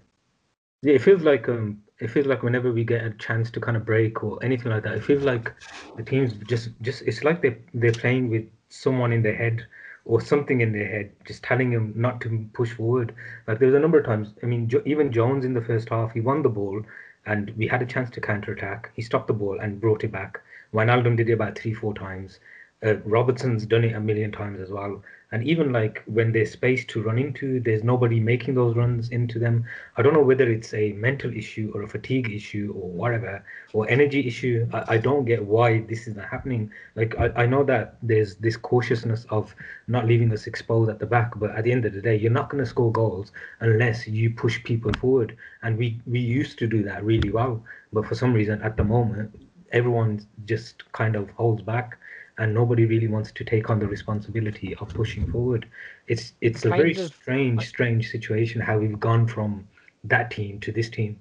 Yeah, 0.83 0.93
it 0.93 1.01
feels 1.01 1.21
like 1.21 1.48
um 1.50 1.81
it 2.00 2.10
feels 2.10 2.25
like 2.25 2.41
whenever 2.41 2.71
we 2.71 2.83
get 2.83 3.03
a 3.05 3.12
chance 3.12 3.51
to 3.51 3.60
kind 3.60 3.77
of 3.77 3.86
break 3.86 4.24
or 4.24 4.43
anything 4.43 4.71
like 4.71 4.83
that, 4.83 4.95
it 4.95 5.03
feels 5.03 5.24
like 5.24 5.53
the 5.98 6.03
teams 6.03 6.33
just 6.48 6.69
just 6.81 7.03
it's 7.03 7.24
like 7.24 7.41
they 7.41 7.57
they're 7.74 7.91
playing 7.91 8.29
with 8.29 8.45
someone 8.69 9.12
in 9.12 9.21
their 9.21 9.36
head 9.36 9.65
or 10.05 10.20
something 10.22 10.62
in 10.62 10.72
their 10.74 10.88
head 10.88 11.12
just 11.25 11.43
telling 11.43 11.72
them 11.72 11.93
not 11.96 12.22
to 12.22 12.48
push 12.53 12.72
forward. 12.74 13.13
Like 13.48 13.60
there 13.60 13.67
was 13.67 13.75
a 13.75 13.79
number 13.79 14.00
of 14.00 14.05
times, 14.05 14.34
I 14.43 14.46
mean, 14.48 14.67
jo- 14.67 14.84
even 14.86 15.12
Jones 15.12 15.46
in 15.46 15.53
the 15.53 15.62
first 15.62 15.89
half, 15.89 16.13
he 16.13 16.22
won 16.22 16.41
the 16.41 16.50
ball 16.50 16.81
and 17.25 17.51
we 17.58 17.67
had 17.67 17.81
a 17.81 17.86
chance 17.86 18.10
to 18.12 18.22
counter 18.22 18.51
attack. 18.53 18.91
He 18.96 19.01
stopped 19.01 19.27
the 19.27 19.34
ball 19.34 19.60
and 19.60 19.79
brought 19.79 20.03
it 20.03 20.12
back. 20.12 20.41
Wijnaldum 20.74 21.17
did 21.17 21.29
it 21.29 21.34
about 21.34 21.58
three, 21.58 21.74
four 21.74 21.93
times. 21.93 22.39
Uh, 22.84 22.96
Robertson's 23.05 23.65
done 23.65 23.84
it 23.84 23.96
a 23.96 24.00
million 24.00 24.31
times 24.31 24.60
as 24.60 24.72
well. 24.72 25.03
And 25.33 25.47
even 25.47 25.71
like 25.71 26.03
when 26.07 26.33
there's 26.33 26.51
space 26.51 26.83
to 26.88 27.01
run 27.01 27.17
into, 27.17 27.61
there's 27.61 27.83
nobody 27.83 28.19
making 28.19 28.55
those 28.55 28.75
runs 28.75 29.09
into 29.09 29.39
them. 29.39 29.63
I 29.95 30.01
don't 30.01 30.13
know 30.13 30.23
whether 30.23 30.50
it's 30.50 30.73
a 30.73 30.91
mental 30.93 31.33
issue 31.33 31.71
or 31.73 31.83
a 31.83 31.88
fatigue 31.88 32.29
issue 32.29 32.73
or 32.75 32.89
whatever, 32.89 33.41
or 33.71 33.89
energy 33.89 34.27
issue. 34.27 34.67
I, 34.73 34.95
I 34.95 34.97
don't 34.97 35.23
get 35.23 35.45
why 35.45 35.81
this 35.81 36.05
is 36.05 36.17
not 36.17 36.25
happening. 36.25 36.69
Like 36.95 37.17
I, 37.17 37.43
I 37.43 37.45
know 37.45 37.63
that 37.63 37.95
there's 38.03 38.35
this 38.35 38.57
cautiousness 38.57 39.25
of 39.29 39.55
not 39.88 40.05
leaving 40.05 40.33
us 40.33 40.47
exposed 40.47 40.89
at 40.89 41.00
the 41.00 41.05
back, 41.05 41.39
but 41.39 41.51
at 41.51 41.63
the 41.63 41.71
end 41.71 41.85
of 41.85 41.93
the 41.93 42.01
day, 42.01 42.17
you're 42.17 42.31
not 42.31 42.50
going 42.50 42.63
to 42.63 42.69
score 42.69 42.91
goals 42.91 43.31
unless 43.61 44.05
you 44.07 44.31
push 44.31 44.61
people 44.65 44.91
forward. 44.93 45.38
And 45.63 45.77
we 45.77 46.01
we 46.05 46.19
used 46.19 46.59
to 46.59 46.67
do 46.67 46.83
that 46.83 47.05
really 47.05 47.31
well, 47.31 47.63
but 47.93 48.05
for 48.05 48.15
some 48.15 48.33
reason 48.33 48.61
at 48.63 48.75
the 48.75 48.83
moment, 48.83 49.33
everyone 49.71 50.27
just 50.45 50.91
kind 50.91 51.15
of 51.15 51.29
holds 51.31 51.61
back 51.61 51.97
and 52.41 52.55
nobody 52.55 52.86
really 52.86 53.07
wants 53.07 53.31
to 53.31 53.43
take 53.43 53.69
on 53.69 53.77
the 53.79 53.88
responsibility 53.88 54.75
of 54.77 54.89
pushing 54.89 55.31
forward. 55.31 55.67
It's 56.07 56.33
it's 56.41 56.65
a 56.65 56.69
very 56.69 56.98
of- 56.98 57.13
strange, 57.13 57.67
strange 57.67 58.10
situation 58.10 58.60
how 58.60 58.79
we've 58.79 59.00
gone 59.00 59.27
from 59.27 59.67
that 60.05 60.31
team 60.31 60.60
to 60.62 60.71
this 60.71 60.89
team. 60.89 61.19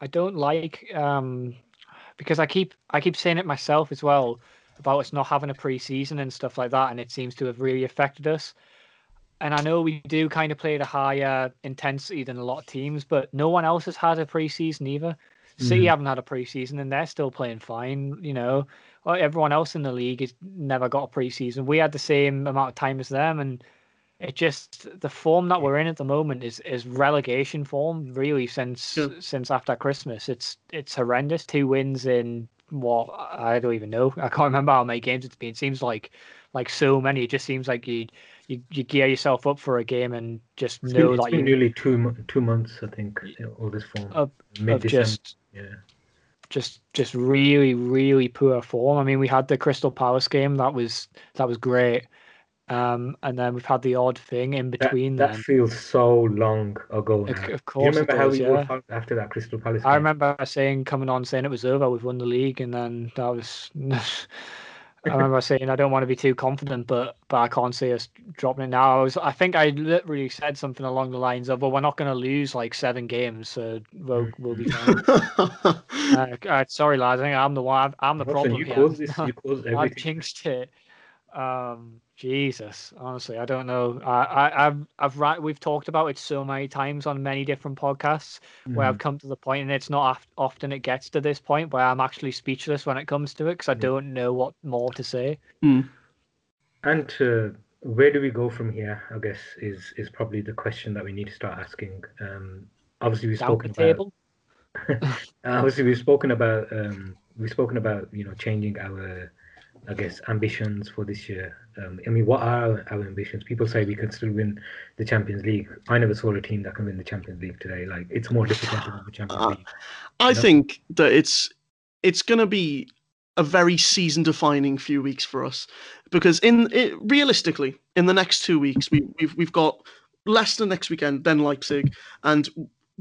I 0.00 0.06
don't 0.06 0.36
like 0.36 0.94
um 0.94 1.54
because 2.16 2.38
I 2.38 2.46
keep 2.46 2.74
I 2.90 3.00
keep 3.00 3.16
saying 3.16 3.38
it 3.38 3.46
myself 3.46 3.90
as 3.90 4.02
well 4.02 4.38
about 4.78 5.00
us 5.00 5.12
not 5.12 5.26
having 5.26 5.50
a 5.50 5.54
preseason 5.54 6.20
and 6.20 6.32
stuff 6.32 6.56
like 6.56 6.70
that, 6.70 6.90
and 6.92 7.00
it 7.00 7.10
seems 7.10 7.34
to 7.36 7.46
have 7.46 7.60
really 7.60 7.84
affected 7.84 8.26
us. 8.26 8.54
And 9.40 9.52
I 9.52 9.62
know 9.62 9.82
we 9.82 10.00
do 10.06 10.28
kind 10.28 10.52
of 10.52 10.58
play 10.58 10.76
at 10.76 10.80
a 10.80 10.84
higher 10.84 11.52
intensity 11.64 12.22
than 12.22 12.36
a 12.36 12.44
lot 12.44 12.60
of 12.60 12.66
teams, 12.66 13.04
but 13.04 13.34
no 13.34 13.48
one 13.48 13.64
else 13.64 13.86
has 13.86 13.96
had 13.96 14.20
a 14.20 14.26
preseason 14.26 14.86
either. 14.86 15.16
City 15.58 15.82
Mhm. 15.82 15.88
haven't 15.90 16.06
had 16.06 16.18
a 16.18 16.22
preseason, 16.22 16.80
and 16.80 16.90
they're 16.90 17.06
still 17.06 17.30
playing 17.30 17.58
fine. 17.58 18.18
You 18.22 18.34
know, 18.34 18.66
Uh, 19.04 19.12
everyone 19.12 19.52
else 19.52 19.74
in 19.74 19.82
the 19.82 19.92
league 19.92 20.20
has 20.20 20.34
never 20.56 20.88
got 20.88 21.04
a 21.04 21.08
preseason. 21.08 21.64
We 21.66 21.78
had 21.78 21.92
the 21.92 21.98
same 21.98 22.46
amount 22.46 22.68
of 22.68 22.74
time 22.76 23.00
as 23.00 23.08
them, 23.08 23.40
and 23.40 23.64
it 24.20 24.36
just 24.36 25.00
the 25.00 25.08
form 25.08 25.48
that 25.48 25.60
we're 25.60 25.78
in 25.78 25.88
at 25.88 25.96
the 25.96 26.04
moment 26.04 26.44
is 26.44 26.60
is 26.60 26.86
relegation 26.86 27.64
form 27.64 28.12
really 28.14 28.46
since 28.46 28.96
Yeah. 28.96 29.08
since 29.18 29.50
after 29.50 29.74
Christmas. 29.74 30.28
It's 30.28 30.56
it's 30.72 30.94
horrendous. 30.94 31.44
Two 31.44 31.66
wins 31.66 32.06
in 32.06 32.48
what 32.70 33.08
I 33.10 33.58
don't 33.58 33.74
even 33.74 33.90
know. 33.90 34.14
I 34.16 34.28
can't 34.28 34.44
remember 34.44 34.72
how 34.72 34.84
many 34.84 35.00
games 35.00 35.24
it's 35.24 35.36
been. 35.36 35.50
It 35.50 35.56
seems 35.56 35.82
like 35.82 36.12
like 36.52 36.68
so 36.68 37.00
many. 37.00 37.24
It 37.24 37.30
just 37.30 37.44
seems 37.44 37.66
like 37.66 37.88
you 37.88 38.06
you, 38.46 38.62
you 38.70 38.84
gear 38.84 39.06
yourself 39.08 39.46
up 39.46 39.58
for 39.58 39.78
a 39.78 39.84
game 39.84 40.12
and 40.12 40.40
just 40.56 40.82
It's 40.84 40.92
know 40.92 41.06
been, 41.08 41.14
it's 41.14 41.24
that 41.24 41.30
been 41.32 41.40
you 41.40 41.44
nearly 41.44 41.70
two 41.72 42.16
two 42.28 42.40
months, 42.40 42.78
I 42.82 42.86
think, 42.86 43.20
all 43.58 43.70
this 43.70 43.84
form. 43.84 44.12
Of- 44.12 44.30
of 44.68 44.86
just 44.86 45.36
yeah. 45.52 45.62
Just 46.52 46.80
just 46.92 47.14
really 47.14 47.74
really 47.74 48.28
poor 48.28 48.62
form. 48.62 48.98
I 48.98 49.04
mean, 49.04 49.18
we 49.18 49.28
had 49.28 49.48
the 49.48 49.58
Crystal 49.58 49.90
Palace 49.90 50.28
game 50.28 50.56
that 50.56 50.74
was 50.74 51.08
that 51.34 51.48
was 51.48 51.56
great, 51.56 52.06
um, 52.68 53.16
and 53.22 53.38
then 53.38 53.54
we've 53.54 53.64
had 53.66 53.82
the 53.82 53.94
odd 53.96 54.18
thing 54.18 54.54
in 54.54 54.70
between. 54.70 55.16
that 55.16 55.32
then 55.32 55.42
feels 55.42 55.78
so 55.78 56.22
long 56.22 56.76
ago 56.90 57.22
Of- 57.22 57.36
now. 57.36 57.42
of 57.44 57.48
Do 57.48 57.52
you 57.54 57.60
course 57.64 57.96
it 57.96 58.00
remember 58.00 58.16
how 58.16 58.28
does, 58.28 58.38
we 58.38 58.44
yeah. 58.44 58.80
after 58.90 59.14
that 59.16 59.30
Crystal 59.30 59.58
Palace 59.58 59.82
I 59.84 59.94
remember 59.96 60.36
saying 60.44 60.84
coming 60.84 61.08
on 61.08 61.24
saying 61.24 61.44
it 61.44 61.50
was 61.50 61.64
over, 61.64 61.90
we've 61.90 62.04
won 62.04 62.18
the 62.18 62.26
league, 62.26 62.60
and 62.60 62.72
then 62.72 63.12
that 63.16 63.28
was. 63.28 63.70
I 65.04 65.14
remember 65.14 65.40
saying 65.40 65.68
I 65.68 65.74
don't 65.74 65.90
want 65.90 66.04
to 66.04 66.06
be 66.06 66.14
too 66.14 66.34
confident, 66.34 66.86
but 66.86 67.16
but 67.28 67.38
I 67.38 67.48
can't 67.48 67.74
see 67.74 67.92
us 67.92 68.08
dropping 68.36 68.64
it 68.64 68.68
now. 68.68 69.00
I 69.00 69.02
was 69.02 69.16
I 69.16 69.32
think 69.32 69.56
I 69.56 69.70
literally 69.70 70.28
said 70.28 70.56
something 70.56 70.86
along 70.86 71.10
the 71.10 71.18
lines 71.18 71.48
of, 71.48 71.60
"Well, 71.60 71.72
we're 71.72 71.80
not 71.80 71.96
going 71.96 72.10
to 72.10 72.14
lose 72.14 72.54
like 72.54 72.72
seven 72.72 73.08
games, 73.08 73.48
so 73.48 73.80
we'll 73.92 74.30
we'll 74.38 74.54
be 74.54 74.64
fine." 74.64 75.02
uh, 75.08 76.36
uh, 76.48 76.64
sorry, 76.68 76.98
lads. 76.98 77.20
I 77.20 77.24
think 77.24 77.36
I'm 77.36 77.54
the 77.54 77.62
one. 77.62 77.94
I'm 77.98 78.18
the 78.18 78.24
Watson, 78.24 78.52
problem 78.52 78.60
you 78.60 78.64
here. 78.64 78.74
caused 78.76 78.98
this. 78.98 79.18
You 79.18 79.34
I 79.66 79.72
everything. 79.72 79.90
jinxed 79.96 80.46
it. 80.46 80.70
Um, 81.34 82.00
Jesus, 82.22 82.92
honestly, 82.98 83.36
I 83.36 83.44
don't 83.44 83.66
know. 83.66 84.00
I, 84.04 84.22
I, 84.22 84.66
I've, 84.68 84.86
I've, 84.96 85.18
ri- 85.18 85.40
we've 85.40 85.58
talked 85.58 85.88
about 85.88 86.06
it 86.06 86.16
so 86.16 86.44
many 86.44 86.68
times 86.68 87.04
on 87.04 87.20
many 87.20 87.44
different 87.44 87.76
podcasts 87.76 88.38
where 88.64 88.86
Mhm. 88.86 88.90
I've 88.90 88.98
come 88.98 89.18
to 89.18 89.26
the 89.26 89.34
point, 89.34 89.62
and 89.62 89.72
it's 89.72 89.90
not 89.90 90.18
of- 90.18 90.28
often 90.38 90.70
it 90.70 90.84
gets 90.84 91.10
to 91.10 91.20
this 91.20 91.40
point 91.40 91.72
where 91.72 91.84
I'm 91.84 91.98
actually 91.98 92.30
speechless 92.30 92.86
when 92.86 92.96
it 92.96 93.06
comes 93.06 93.34
to 93.34 93.48
it 93.48 93.54
because 93.54 93.68
I 93.68 93.74
don't 93.74 94.12
know 94.12 94.32
what 94.32 94.54
more 94.62 94.92
to 94.92 95.02
say. 95.02 95.40
And 96.84 97.12
uh, 97.20 97.58
where 97.80 98.12
do 98.12 98.20
we 98.20 98.30
go 98.30 98.48
from 98.48 98.72
here? 98.72 99.02
I 99.12 99.18
guess 99.18 99.40
is 99.58 99.92
is 99.96 100.08
probably 100.08 100.42
the 100.42 100.52
question 100.52 100.94
that 100.94 101.04
we 101.04 101.10
need 101.10 101.26
to 101.26 101.34
start 101.34 101.58
asking. 101.58 102.04
Um, 102.20 102.68
obviously, 103.00 103.30
we've 103.30 103.40
Down 103.40 103.58
the 103.58 103.74
spoken 103.74 104.12
about. 104.86 105.18
obviously, 105.44 105.82
we've 105.82 105.98
spoken 105.98 106.30
about. 106.30 106.72
Um, 106.72 107.16
we've 107.36 107.50
spoken 107.50 107.78
about 107.78 108.10
you 108.12 108.22
know 108.22 108.34
changing 108.34 108.78
our, 108.78 109.32
I 109.88 109.94
guess, 109.94 110.20
ambitions 110.28 110.88
for 110.88 111.04
this 111.04 111.28
year. 111.28 111.56
Um, 111.78 112.00
I 112.06 112.10
mean, 112.10 112.26
what 112.26 112.42
are 112.42 112.84
our 112.90 113.00
ambitions? 113.00 113.44
People 113.44 113.66
say 113.66 113.84
we 113.84 113.96
can 113.96 114.10
still 114.10 114.30
win 114.30 114.60
the 114.96 115.04
Champions 115.04 115.44
League. 115.44 115.68
I 115.88 115.98
never 115.98 116.14
saw 116.14 116.34
a 116.34 116.40
team 116.40 116.62
that 116.64 116.74
can 116.74 116.84
win 116.84 116.98
the 116.98 117.04
Champions 117.04 117.40
League 117.40 117.58
today. 117.60 117.86
Like 117.86 118.06
it's 118.10 118.30
more 118.30 118.46
difficult 118.46 118.84
to 118.84 118.90
win 118.90 119.00
the 119.06 119.12
Champions 119.12 119.42
Uh, 119.42 119.48
League. 119.48 119.66
I 120.20 120.28
you 120.30 120.34
know? 120.34 120.40
think 120.40 120.82
that 120.90 121.12
it's 121.12 121.50
it's 122.02 122.22
going 122.22 122.38
to 122.38 122.46
be 122.46 122.88
a 123.36 123.42
very 123.42 123.76
season 123.78 124.22
defining 124.22 124.76
few 124.76 125.00
weeks 125.00 125.24
for 125.24 125.44
us 125.44 125.66
because 126.10 126.38
in 126.40 126.68
it, 126.72 126.92
realistically 127.00 127.74
in 127.96 128.06
the 128.06 128.12
next 128.12 128.44
two 128.44 128.58
weeks 128.58 128.90
we, 128.90 129.02
we've 129.18 129.34
we've 129.36 129.52
got 129.52 129.78
Leicester 130.26 130.66
next 130.66 130.90
weekend 130.90 131.24
then 131.24 131.38
Leipzig 131.38 131.94
and 132.24 132.50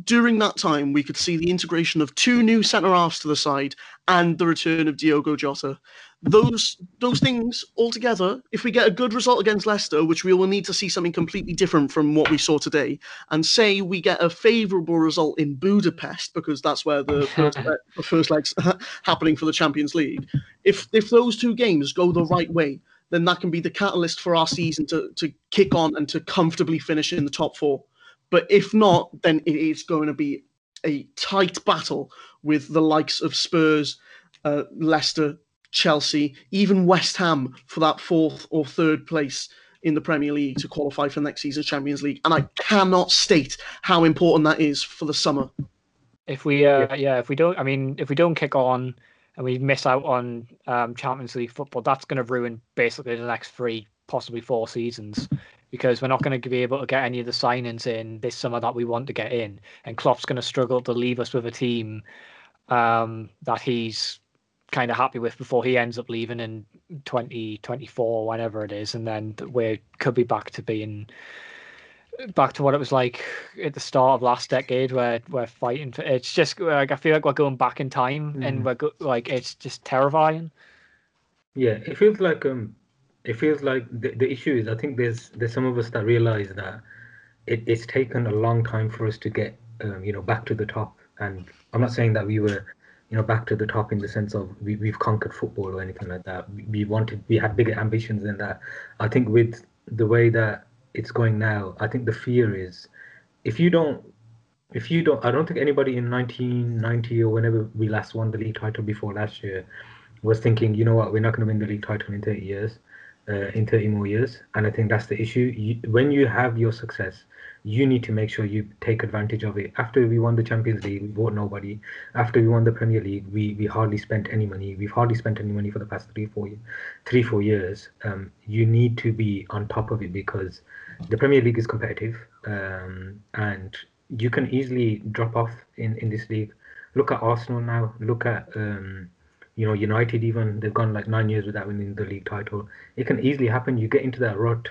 during 0.04 0.39
that 0.39 0.58
time 0.58 0.93
we 0.93 1.04
could 1.04 1.17
see 1.17 1.38
the 1.38 1.49
integration 1.49 2.01
of 2.01 2.13
two 2.15 2.41
new 2.41 2.63
centre 2.63 2.93
halves 2.93 3.19
to 3.19 3.27
the 3.27 3.36
side 3.36 3.75
and 4.08 4.38
the 4.38 4.45
return 4.45 4.88
of 4.88 4.97
Diogo 4.97 5.36
Jota 5.36 5.80
those 6.23 6.77
those 6.99 7.19
things 7.19 7.65
all 7.75 7.91
together 7.91 8.41
if 8.51 8.63
we 8.63 8.71
get 8.71 8.88
a 8.88 8.91
good 8.91 9.13
result 9.13 9.41
against 9.41 9.65
Leicester 9.65 10.06
which 10.06 10.23
we 10.23 10.34
will 10.34 10.47
need 10.47 10.65
to 10.65 10.73
see 10.73 10.88
something 10.88 11.12
completely 11.12 11.54
different 11.54 11.91
from 11.91 12.13
what 12.13 12.30
we 12.30 12.38
saw 12.38 12.58
today 12.58 12.99
and 13.32 13.45
say 13.45 13.82
we 13.82 13.99
get 13.99 14.21
a 14.23 14.30
favourable 14.30 14.99
result 14.99 15.38
in 15.39 15.56
Budapest 15.56 16.34
because 16.34 16.62
that's 16.62 16.86
where 16.86 17.04
the 17.04 17.25
first, 17.36 17.58
the 17.95 18.04
first 18.04 18.30
leg's 18.30 18.54
happening 19.04 19.36
for 19.36 19.45
the 19.45 19.51
Champions 19.51 19.95
League. 19.95 20.27
If 20.63 20.88
if 20.93 21.10
those 21.10 21.38
two 21.38 21.56
games 21.56 21.91
go 21.91 22.12
the 22.12 22.25
right 22.25 22.51
way, 22.51 22.80
then 23.10 23.25
that 23.25 23.41
can 23.41 23.49
be 23.49 23.60
the 23.60 23.69
catalyst 23.69 24.21
for 24.21 24.36
our 24.36 24.47
season 24.47 24.86
to 24.88 25.10
to 25.15 25.32
kick 25.49 25.73
on 25.73 25.95
and 25.95 26.08
to 26.10 26.19
comfortably 26.19 26.77
finish 26.77 27.13
in 27.13 27.25
the 27.25 27.32
top 27.32 27.58
four. 27.58 27.84
But 28.32 28.48
if 28.50 28.74
not, 28.74 29.22
then 29.22 29.41
it 29.46 29.56
is 29.56 29.84
going 29.84 30.08
to 30.08 30.13
be 30.13 30.44
a 30.84 31.04
tight 31.15 31.63
battle 31.65 32.12
with 32.41 32.74
the 32.74 32.82
likes 32.82 33.22
of 33.22 33.36
Spurs, 33.36 34.00
uh, 34.44 34.63
Leicester, 34.76 35.38
Chelsea, 35.72 36.36
even 36.50 36.88
West 36.88 37.17
Ham 37.17 37.54
for 37.67 37.80
that 37.82 38.00
fourth 38.00 38.48
or 38.50 38.65
third 38.65 39.06
place 39.06 39.50
in 39.84 39.94
the 39.94 40.02
Premier 40.02 40.34
League 40.34 40.58
to 40.58 40.67
qualify 40.67 41.08
for 41.08 41.22
next 41.22 41.41
season's 41.41 41.65
Champions 41.65 42.04
League. 42.04 42.22
And 42.26 42.34
I 42.34 42.41
cannot 42.56 43.12
state 43.12 43.58
how 43.82 44.04
important 44.04 44.46
that 44.46 44.60
is 44.60 44.84
for 44.84 45.06
the 45.06 45.13
summer. 45.13 45.50
If 46.28 46.46
we, 46.46 46.65
uh, 46.65 46.96
yeah, 46.96 47.20
if 47.20 47.30
we 47.30 47.36
don't, 47.36 47.58
I 47.58 47.63
mean, 47.63 47.96
if 47.98 48.10
we 48.10 48.15
don't 48.15 48.36
kick 48.36 48.56
on 48.56 48.96
and 49.36 49.46
we 49.46 49.58
miss 49.58 49.86
out 49.86 50.06
on 50.06 50.48
um, 50.67 50.96
Champions 50.96 51.36
League 51.36 51.52
football, 51.52 51.82
that's 51.82 52.06
going 52.06 52.17
to 52.17 52.32
ruin 52.32 52.62
basically 52.76 53.15
the 53.15 53.26
next 53.26 53.52
three, 53.52 53.88
possibly 54.08 54.41
four 54.41 54.67
seasons, 54.67 55.28
because 55.72 56.02
we're 56.02 56.08
not 56.10 56.22
going 56.22 56.40
to 56.40 56.50
be 56.50 56.62
able 56.62 56.80
to 56.80 56.86
get 56.86 57.04
any 57.04 57.20
of 57.20 57.26
the 57.26 57.32
signings 57.32 57.88
in 57.88 58.20
this 58.20 58.36
summer 58.36 58.60
that 58.60 58.76
we 58.76 58.86
want 58.86 59.08
to 59.08 59.14
get 59.14 59.32
in, 59.32 59.60
and 59.86 59.98
Klopp's 59.98 60.26
going 60.26 60.36
to 60.36 60.42
struggle 60.42 60.82
to 60.82 60.92
leave 60.92 61.20
us 61.20 61.34
with 61.34 61.46
a 61.46 61.52
team 61.52 62.04
um, 62.70 63.30
that 63.44 63.62
he's 63.62 64.20
kind 64.72 64.92
of 64.92 64.98
happy 64.98 65.20
with 65.20 65.38
before 65.38 65.64
he 65.64 65.78
ends 65.78 65.98
up 66.00 66.10
leaving 66.10 66.40
in 66.40 66.66
2024, 67.06 68.28
whenever 68.28 68.64
it 68.64 68.72
is, 68.72 68.96
and 68.96 69.08
then 69.08 69.36
we 69.50 69.82
could 70.00 70.14
be 70.14 70.24
back 70.24 70.52
to 70.52 70.62
being 70.62 71.08
back 72.36 72.54
to 72.54 72.62
what 72.64 72.74
it 72.74 72.78
was 72.78 72.92
like 72.92 73.24
at 73.64 73.74
the 73.74 73.80
start 73.80 74.16
of 74.16 74.22
last 74.22 74.50
decade 74.50 74.92
where 74.92 75.22
we're 75.30 75.48
fighting 75.48 75.92
for 75.92 76.04
it's 76.04 76.32
just 76.32 76.60
like 76.60 76.92
I 76.92 76.96
feel 76.96 77.14
like 77.14 77.26
we're 77.26 77.34
going 77.34 77.56
back 77.56 77.80
in 77.80 77.90
time 77.90 78.38
and 78.44 78.60
Mhm. 78.60 78.66
we're 78.66 78.76
go, 78.76 78.92
like 79.00 79.30
it's 79.30 79.56
just 79.56 79.84
terrifying. 79.86 80.52
Yeah, 81.56 81.80
it 81.86 81.98
feels 81.98 82.20
like 82.20 82.46
um, 82.46 82.76
it 83.24 83.34
feels 83.34 83.62
like 83.62 83.86
the, 83.92 84.12
the 84.16 84.30
issue 84.32 84.56
is 84.56 84.68
I 84.68 84.76
think 84.76 84.98
there's 84.98 85.30
there's 85.30 85.54
some 85.54 85.66
of 85.66 85.78
us 85.78 85.90
that 85.92 86.06
realize 86.06 86.50
that 86.56 86.82
it, 87.48 87.64
it's 87.68 87.86
taken 87.86 88.28
a 88.28 88.32
long 88.32 88.64
time 88.64 88.90
for 88.90 89.08
us 89.08 89.18
to 89.20 89.30
get 89.30 89.60
um, 89.82 90.04
you 90.04 90.14
know 90.14 90.22
back 90.22 90.46
to 90.48 90.56
the 90.56 90.66
top, 90.66 90.98
and 91.20 91.46
I'm 91.74 91.82
not 91.82 91.92
saying 91.92 92.14
that 92.14 92.26
we 92.26 92.40
were 92.40 92.66
you 93.12 93.18
know, 93.18 93.24
back 93.24 93.46
to 93.46 93.58
the 93.58 93.68
top 93.68 93.92
in 93.92 94.00
the 94.00 94.08
sense 94.08 94.34
of 94.34 94.50
we, 94.62 94.78
we've 94.78 94.98
conquered 94.98 95.36
football 95.36 95.78
or 95.78 95.82
anything 95.82 96.08
like 96.08 96.24
that. 96.24 96.50
We, 96.54 96.64
we 96.64 96.86
wanted, 96.86 97.22
we 97.28 97.38
had 97.38 97.58
bigger 97.58 97.78
ambitions 97.78 98.24
than 98.24 98.38
that. 98.38 98.62
I 99.02 99.10
think 99.10 99.28
with 99.28 99.66
the 99.86 100.08
way 100.08 100.30
that 100.30 100.66
it's 100.94 101.12
going 101.12 101.38
now, 101.38 101.76
I 101.82 101.88
think 101.88 102.06
the 102.06 102.14
fear 102.14 102.56
is 102.56 102.88
if 103.44 103.60
you 103.60 103.70
don't, 103.70 104.02
if 104.74 104.90
you 104.90 105.04
don't, 105.04 105.24
I 105.26 105.32
don't 105.32 105.46
think 105.46 105.60
anybody 105.60 105.98
in 105.98 106.10
1990 106.10 107.24
or 107.24 107.30
whenever 107.30 107.70
we 107.76 107.90
last 107.90 108.16
won 108.16 108.32
the 108.32 108.38
league 108.38 108.56
title 108.56 108.84
before 108.84 109.14
last 109.14 109.44
year 109.44 109.66
was 110.22 110.40
thinking, 110.40 110.74
you 110.74 110.86
know 110.86 110.96
what, 110.96 111.12
we're 111.12 111.20
not 111.20 111.34
going 111.36 111.46
to 111.46 111.48
win 111.48 111.60
the 111.60 111.68
league 111.68 111.86
title 111.86 112.14
in 112.14 112.22
30 112.22 112.40
years, 112.40 112.80
uh, 113.32 113.50
in 113.56 113.65
30 113.65 113.88
more 113.88 114.08
years. 114.08 114.39
And 114.56 114.67
I 114.67 114.72
think 114.72 114.89
that's 114.89 115.06
the 115.06 115.20
issue. 115.20 115.54
You, 115.58 115.80
when 115.89 116.12
you 116.12 116.28
have 116.28 116.58
your 116.58 116.74
success, 116.74 117.24
you 117.63 117.86
need 117.86 118.04
to 118.04 118.12
make 118.12 118.30
sure 118.30 118.44
you 118.44 118.67
take 118.82 119.04
advantage 119.04 119.44
of 119.44 119.58
it. 119.58 119.72
After 119.78 120.06
we 120.08 120.20
won 120.20 120.36
the 120.36 120.44
Champions 120.44 120.84
League, 120.84 121.02
we 121.02 121.08
bought 121.08 121.34
nobody. 121.34 121.80
After 122.15 122.41
we 122.41 122.48
won 122.48 122.63
the 122.63 122.72
Premier 122.72 123.02
League, 123.02 123.26
we, 123.32 123.54
we 123.54 123.67
hardly 123.67 123.98
spent 123.98 124.28
any 124.32 124.46
money. 124.46 124.76
We've 124.76 124.91
hardly 124.91 125.15
spent 125.15 125.39
any 125.39 125.52
money 125.52 125.72
for 125.72 125.80
the 125.80 125.86
past 125.86 126.10
three, 126.13 126.26
four, 126.26 126.50
three, 127.06 127.24
four 127.24 127.41
years. 127.41 127.89
Um, 128.04 128.32
you 128.48 128.65
need 128.65 128.98
to 129.00 129.13
be 129.13 129.46
on 129.52 129.67
top 129.67 129.91
of 129.91 130.02
it 130.02 130.12
because 130.12 130.62
the 131.10 131.17
Premier 131.17 131.41
League 131.41 131.58
is 131.58 131.67
competitive, 131.67 132.17
um, 132.46 133.22
and 133.36 133.76
you 134.17 134.30
can 134.30 134.50
easily 134.50 135.04
drop 135.12 135.36
off 135.36 135.52
in, 135.78 135.98
in 136.00 136.10
this 136.10 136.30
league. 136.30 136.54
Look 136.96 137.12
at 137.12 137.22
Arsenal 137.22 137.62
now. 137.62 137.94
Look 138.00 138.26
at 138.26 138.50
um, 138.56 139.10
you 139.56 139.68
know 139.68 139.74
United. 139.74 140.24
Even 140.24 140.60
they've 140.60 140.74
gone 140.74 140.94
like 140.94 141.08
nine 141.08 141.30
years 141.30 141.46
without 141.46 141.68
winning 141.68 141.96
the 141.96 142.06
league 142.06 142.26
title. 142.26 142.68
It 142.96 143.06
can 143.08 143.20
easily 143.20 143.48
happen. 143.48 143.78
You 143.78 143.88
get 143.88 144.04
into 144.04 144.20
that 144.22 144.38
rut, 144.38 144.68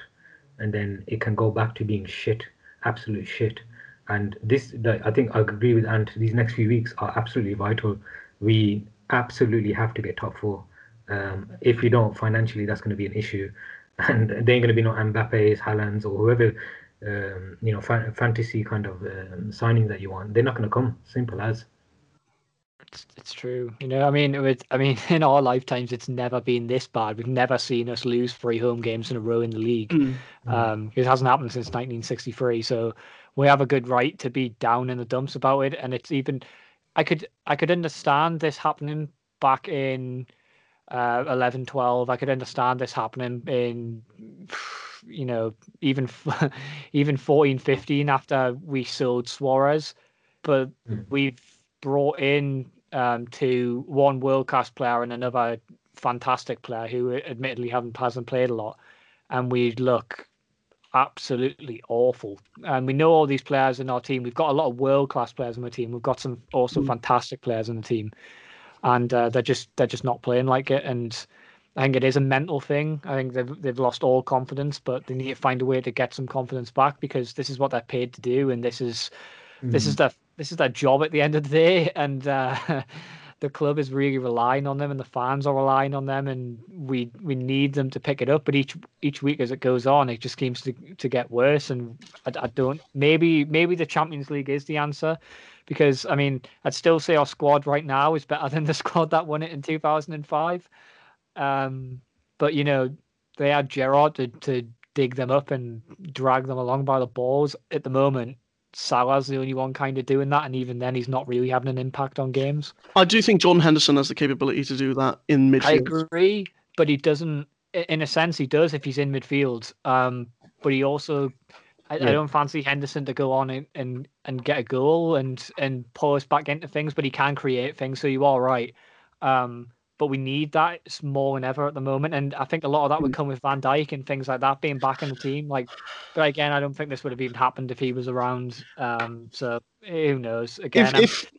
and 0.59 0.73
then 0.73 1.05
it 1.07 1.21
can 1.21 1.35
go 1.35 1.51
back 1.51 1.75
to 1.77 1.85
being 1.85 2.07
shit 2.07 2.45
absolute 2.85 3.27
shit. 3.27 3.61
And 4.09 4.37
this, 4.43 4.75
I 5.05 5.11
think 5.11 5.35
I 5.35 5.40
agree 5.40 5.75
with 5.75 5.87
Ant. 5.87 6.11
These 6.16 6.35
next 6.35 6.55
few 6.55 6.69
weeks 6.69 6.93
are 6.99 7.12
absolutely 7.16 7.55
vital. 7.55 7.97
We 8.40 8.87
absolutely 9.11 9.73
have 9.73 9.95
to 9.95 10.03
get 10.03 10.16
top 10.16 10.37
four. 10.38 10.64
Um, 11.09 11.51
if 11.61 11.81
we 11.81 11.88
don't 11.88 12.16
financially, 12.16 12.66
that's 12.66 12.81
going 12.81 12.90
to 12.90 12.97
be 12.97 13.07
an 13.07 13.12
issue. 13.12 13.51
And 14.09 14.31
they 14.31 14.55
ain't 14.55 14.62
going 14.62 14.69
to 14.69 14.73
be 14.73 14.81
no 14.81 14.93
Mbappe's, 14.93 15.61
Haaland's, 15.61 16.07
or 16.07 16.16
whoever 16.16 16.55
um, 17.07 17.59
you 17.61 17.71
know 17.75 17.83
fa- 17.83 18.11
fantasy 18.16 18.64
kind 18.64 18.87
of 18.87 19.03
um, 19.03 19.53
signing 19.53 19.88
that 19.88 20.01
you 20.01 20.11
want. 20.11 20.33
They're 20.33 20.43
not 20.43 20.55
going 20.55 20.66
to 20.66 20.73
come. 20.73 20.97
Simple 21.05 21.38
as. 21.38 21.66
It's, 22.92 23.07
it's 23.16 23.33
true. 23.33 23.72
You 23.81 23.87
know, 23.87 24.07
I 24.07 24.11
mean, 24.11 24.40
with 24.42 24.64
I 24.70 24.76
mean, 24.76 24.98
in 25.09 25.22
our 25.22 25.40
lifetimes, 25.40 25.92
it's 25.92 26.09
never 26.09 26.40
been 26.40 26.66
this 26.66 26.87
bad. 26.87 27.16
We've 27.16 27.26
never 27.26 27.59
seen 27.59 27.88
us 27.88 28.05
lose 28.05 28.35
three 28.35 28.59
home 28.59 28.81
games 28.81 29.11
in 29.11 29.16
a 29.16 29.20
row 29.20 29.40
in 29.40 29.50
the 29.50 29.59
league. 29.59 29.90
Mm. 29.90 30.14
Um, 30.46 30.92
it 30.94 31.07
hasn't 31.07 31.29
happened 31.29 31.53
since 31.53 31.66
1963. 31.66 32.62
So 32.62 32.94
we 33.37 33.46
have 33.46 33.61
a 33.61 33.66
good 33.66 33.88
right 33.88 34.18
to 34.18 34.31
be 34.31 34.50
down 34.50 34.90
in 34.90 34.98
the 34.98 35.05
dumps 35.05 35.37
about 35.37 35.61
it. 35.61 35.74
And 35.81 35.94
it's 35.94 36.11
even, 36.11 36.42
I 36.96 37.05
could 37.05 37.26
I 37.46 37.57
could 37.57 37.70
understand 37.70 38.40
this 38.40 38.57
happening 38.57 39.09
back 39.40 39.68
in 39.68 40.26
uh, 40.90 41.24
11, 41.29 41.66
12. 41.66 42.11
I 42.11 42.16
could 42.16 42.31
understand 42.31 42.81
this 42.81 42.92
happening 42.92 43.42
in, 43.46 44.03
you 45.07 45.24
know, 45.24 45.55
even 45.81 46.09
even 46.92 47.16
14, 47.16 47.59
15 47.59 48.09
after 48.09 48.57
we 48.64 48.83
sold 48.83 49.29
Suarez. 49.29 49.94
But 50.42 50.70
mm. 50.88 51.05
we've 51.09 51.40
brought 51.81 52.18
in 52.18 52.66
um, 52.92 53.26
to 53.29 53.85
one 53.87 54.20
world 54.20 54.46
class 54.48 54.70
player 54.70 55.03
and 55.03 55.12
another 55.12 55.59
fantastic 55.94 56.62
player 56.62 56.87
who 56.87 57.14
admittedly 57.14 57.68
haven't 57.68 57.96
hasn't 57.96 58.26
played 58.26 58.50
a 58.50 58.55
lot, 58.55 58.79
and 59.31 59.53
we 59.53 59.72
look 59.72 60.26
absolutely 60.94 61.83
awful. 61.88 62.38
And 62.64 62.87
we 62.87 62.92
know 62.92 63.11
all 63.11 63.26
these 63.26 63.42
players 63.42 63.81
in 63.81 63.90
our 63.90 64.00
team. 64.00 64.22
We've 64.22 64.35
got 64.35 64.50
a 64.50 64.53
lot 64.53 64.68
of 64.68 64.81
world 64.81 65.11
class 65.11 65.33
players 65.33 65.57
in 65.57 65.62
the 65.62 65.70
team. 65.70 65.92
We've 65.92 66.03
got 66.03 66.20
some 66.20 66.42
also 66.53 66.81
mm. 66.81 66.87
fantastic 66.87 67.40
players 67.40 67.68
in 67.68 67.76
the 67.76 67.83
team, 67.83 68.11
and 68.83 69.12
uh, 69.12 69.29
they're 69.29 69.42
just 69.42 69.68
they're 69.76 69.87
just 69.87 70.05
not 70.05 70.22
playing 70.22 70.46
like 70.46 70.70
it. 70.70 70.85
And 70.85 71.26
I 71.76 71.83
think 71.83 71.96
it 71.96 72.05
is 72.05 72.16
a 72.16 72.20
mental 72.20 72.61
thing. 72.61 73.00
I 73.05 73.14
think 73.14 73.33
they've 73.35 73.62
they've 73.62 73.79
lost 73.79 74.03
all 74.03 74.22
confidence, 74.22 74.79
but 74.79 75.07
they 75.07 75.14
need 75.14 75.29
to 75.29 75.35
find 75.35 75.62
a 75.62 75.66
way 75.66 75.81
to 75.81 75.90
get 75.90 76.14
some 76.14 76.26
confidence 76.26 76.70
back 76.70 77.00
because 77.00 77.35
this 77.35 77.50
is 77.50 77.59
what 77.59 77.70
they're 77.70 77.81
paid 77.83 78.12
to 78.14 78.20
do, 78.20 78.50
and 78.50 78.64
this 78.64 78.81
is 78.81 79.11
mm. 79.62 79.70
this 79.70 79.87
is 79.87 79.94
mm. 79.94 79.98
their 79.98 80.12
this 80.40 80.50
is 80.50 80.57
their 80.57 80.70
job 80.70 81.03
at 81.05 81.11
the 81.11 81.20
end 81.20 81.35
of 81.35 81.42
the 81.42 81.50
day, 81.50 81.92
and 81.94 82.26
uh, 82.26 82.57
the 83.40 83.50
club 83.50 83.79
is 83.79 83.92
really 83.92 84.16
relying 84.16 84.66
on 84.66 84.79
them, 84.79 84.90
and 84.90 84.98
the 84.98 85.05
fans 85.05 85.46
are 85.46 85.55
relying 85.55 85.94
on 85.94 86.07
them, 86.07 86.29
and 86.29 86.59
we 86.72 87.11
we 87.22 87.35
need 87.35 87.74
them 87.74 87.90
to 87.90 88.00
pick 88.00 88.22
it 88.22 88.31
up. 88.31 88.46
But 88.46 88.55
each 88.55 88.74
each 89.03 89.22
week 89.22 89.38
as 89.40 89.50
it 89.50 89.61
goes 89.61 89.87
on, 89.87 90.09
it 90.09 90.20
just 90.20 90.38
seems 90.38 90.62
to 90.62 90.72
to 90.72 91.09
get 91.11 91.31
worse, 91.31 91.68
and 91.68 91.94
I, 92.24 92.33
I 92.44 92.46
don't. 92.46 92.81
Maybe 92.94 93.44
maybe 93.44 93.74
the 93.74 93.85
Champions 93.85 94.31
League 94.31 94.48
is 94.48 94.64
the 94.64 94.79
answer, 94.79 95.18
because 95.66 96.07
I 96.07 96.14
mean 96.14 96.40
I'd 96.64 96.72
still 96.72 97.00
say 97.00 97.16
our 97.16 97.26
squad 97.26 97.66
right 97.66 97.85
now 97.85 98.14
is 98.14 98.24
better 98.24 98.48
than 98.55 98.64
the 98.64 98.72
squad 98.72 99.11
that 99.11 99.26
won 99.26 99.42
it 99.42 99.53
in 99.53 99.61
two 99.61 99.79
thousand 99.79 100.14
and 100.14 100.26
five. 100.26 100.66
Um, 101.37 102.00
but 102.38 102.55
you 102.55 102.64
know 102.64 102.88
they 103.37 103.50
had 103.50 103.68
Gerrard 103.68 104.14
to 104.14 104.29
to 104.29 104.66
dig 104.94 105.16
them 105.16 105.31
up 105.31 105.50
and 105.50 105.83
drag 106.14 106.46
them 106.46 106.57
along 106.57 106.87
by 106.87 106.98
the 106.98 107.07
balls. 107.07 107.55
At 107.70 107.85
the 107.85 107.90
moment, 107.90 108.38
Salah's 108.72 109.26
the 109.26 109.37
only 109.37 109.54
one 109.54 109.72
kind 109.72 109.98
of 109.98 110.06
doing 110.06 110.30
that, 110.30 110.44
and 110.44 110.54
even 110.54 110.78
then, 110.78 110.94
he's 110.94 111.09
not 111.09 111.26
really 111.26 111.48
having 111.48 111.68
an 111.68 111.78
impact 111.78 112.18
on 112.18 112.33
games. 112.33 112.72
I 112.94 113.04
do 113.04 113.20
think 113.20 113.40
John 113.40 113.61
Henderson 113.61 113.96
has 113.96 114.09
the 114.09 114.14
capability 114.14 114.64
to 114.64 114.76
do 114.76 114.94
that 114.94 115.20
in 115.28 115.50
midfield. 115.50 115.64
I 115.64 115.72
agree, 115.72 116.46
but 116.76 116.88
he 116.88 116.96
doesn't. 116.96 117.46
In 117.72 118.02
a 118.02 118.06
sense, 118.06 118.37
he 118.37 118.46
does 118.46 118.74
if 118.74 118.85
he's 118.85 118.98
in 118.98 119.12
midfield. 119.12 119.72
Um, 119.85 120.28
but 120.62 120.72
he 120.72 120.85
also, 120.85 121.33
I, 121.88 121.96
yeah. 121.96 122.09
I 122.09 122.12
don't 122.12 122.28
fancy 122.28 122.62
Henderson 122.62 123.04
to 123.06 123.12
go 123.12 123.33
on 123.33 123.50
and, 123.50 123.66
and 123.74 124.09
and 124.24 124.44
get 124.44 124.59
a 124.59 124.62
goal 124.62 125.16
and 125.16 125.44
and 125.59 125.92
pull 125.94 126.14
us 126.14 126.24
back 126.24 126.48
into 126.48 126.68
things. 126.68 126.94
But 126.94 127.04
he 127.04 127.11
can 127.11 127.35
create 127.35 127.76
things, 127.76 128.00
so 128.00 128.09
you 128.09 128.24
are 128.24 128.40
right. 128.40 128.74
Um, 129.22 129.68
but 130.01 130.07
we 130.07 130.17
need 130.17 130.53
that 130.53 130.81
it's 130.87 131.03
more 131.03 131.37
than 131.37 131.45
ever 131.45 131.69
at 131.69 131.75
the 131.75 131.81
moment. 131.81 132.15
And 132.15 132.35
I 132.35 132.47
think 132.47 132.65
a 132.65 132.69
lot 132.69 132.85
of 132.85 132.89
that 132.89 133.03
would 133.03 133.13
mm. 133.13 133.15
come 133.15 133.29
with 133.29 133.39
Van 133.43 133.61
Dijk 133.61 133.93
and 133.93 134.07
things 134.07 134.29
like 134.29 134.41
that 134.41 134.63
being 134.63 134.79
back 134.79 135.03
in 135.03 135.11
the 135.11 135.15
team. 135.15 135.47
Like, 135.47 135.69
but 136.15 136.27
again, 136.27 136.53
I 136.53 136.59
don't 136.59 136.75
think 136.75 136.89
this 136.89 137.05
would 137.05 137.13
have 137.13 137.21
even 137.21 137.37
happened 137.37 137.71
if 137.71 137.79
he 137.79 137.93
was 137.93 138.09
around. 138.09 138.65
Um, 138.79 139.29
so 139.31 139.61
who 139.87 140.19
knows? 140.19 140.59
Again, 140.59 140.97
if 140.97 141.31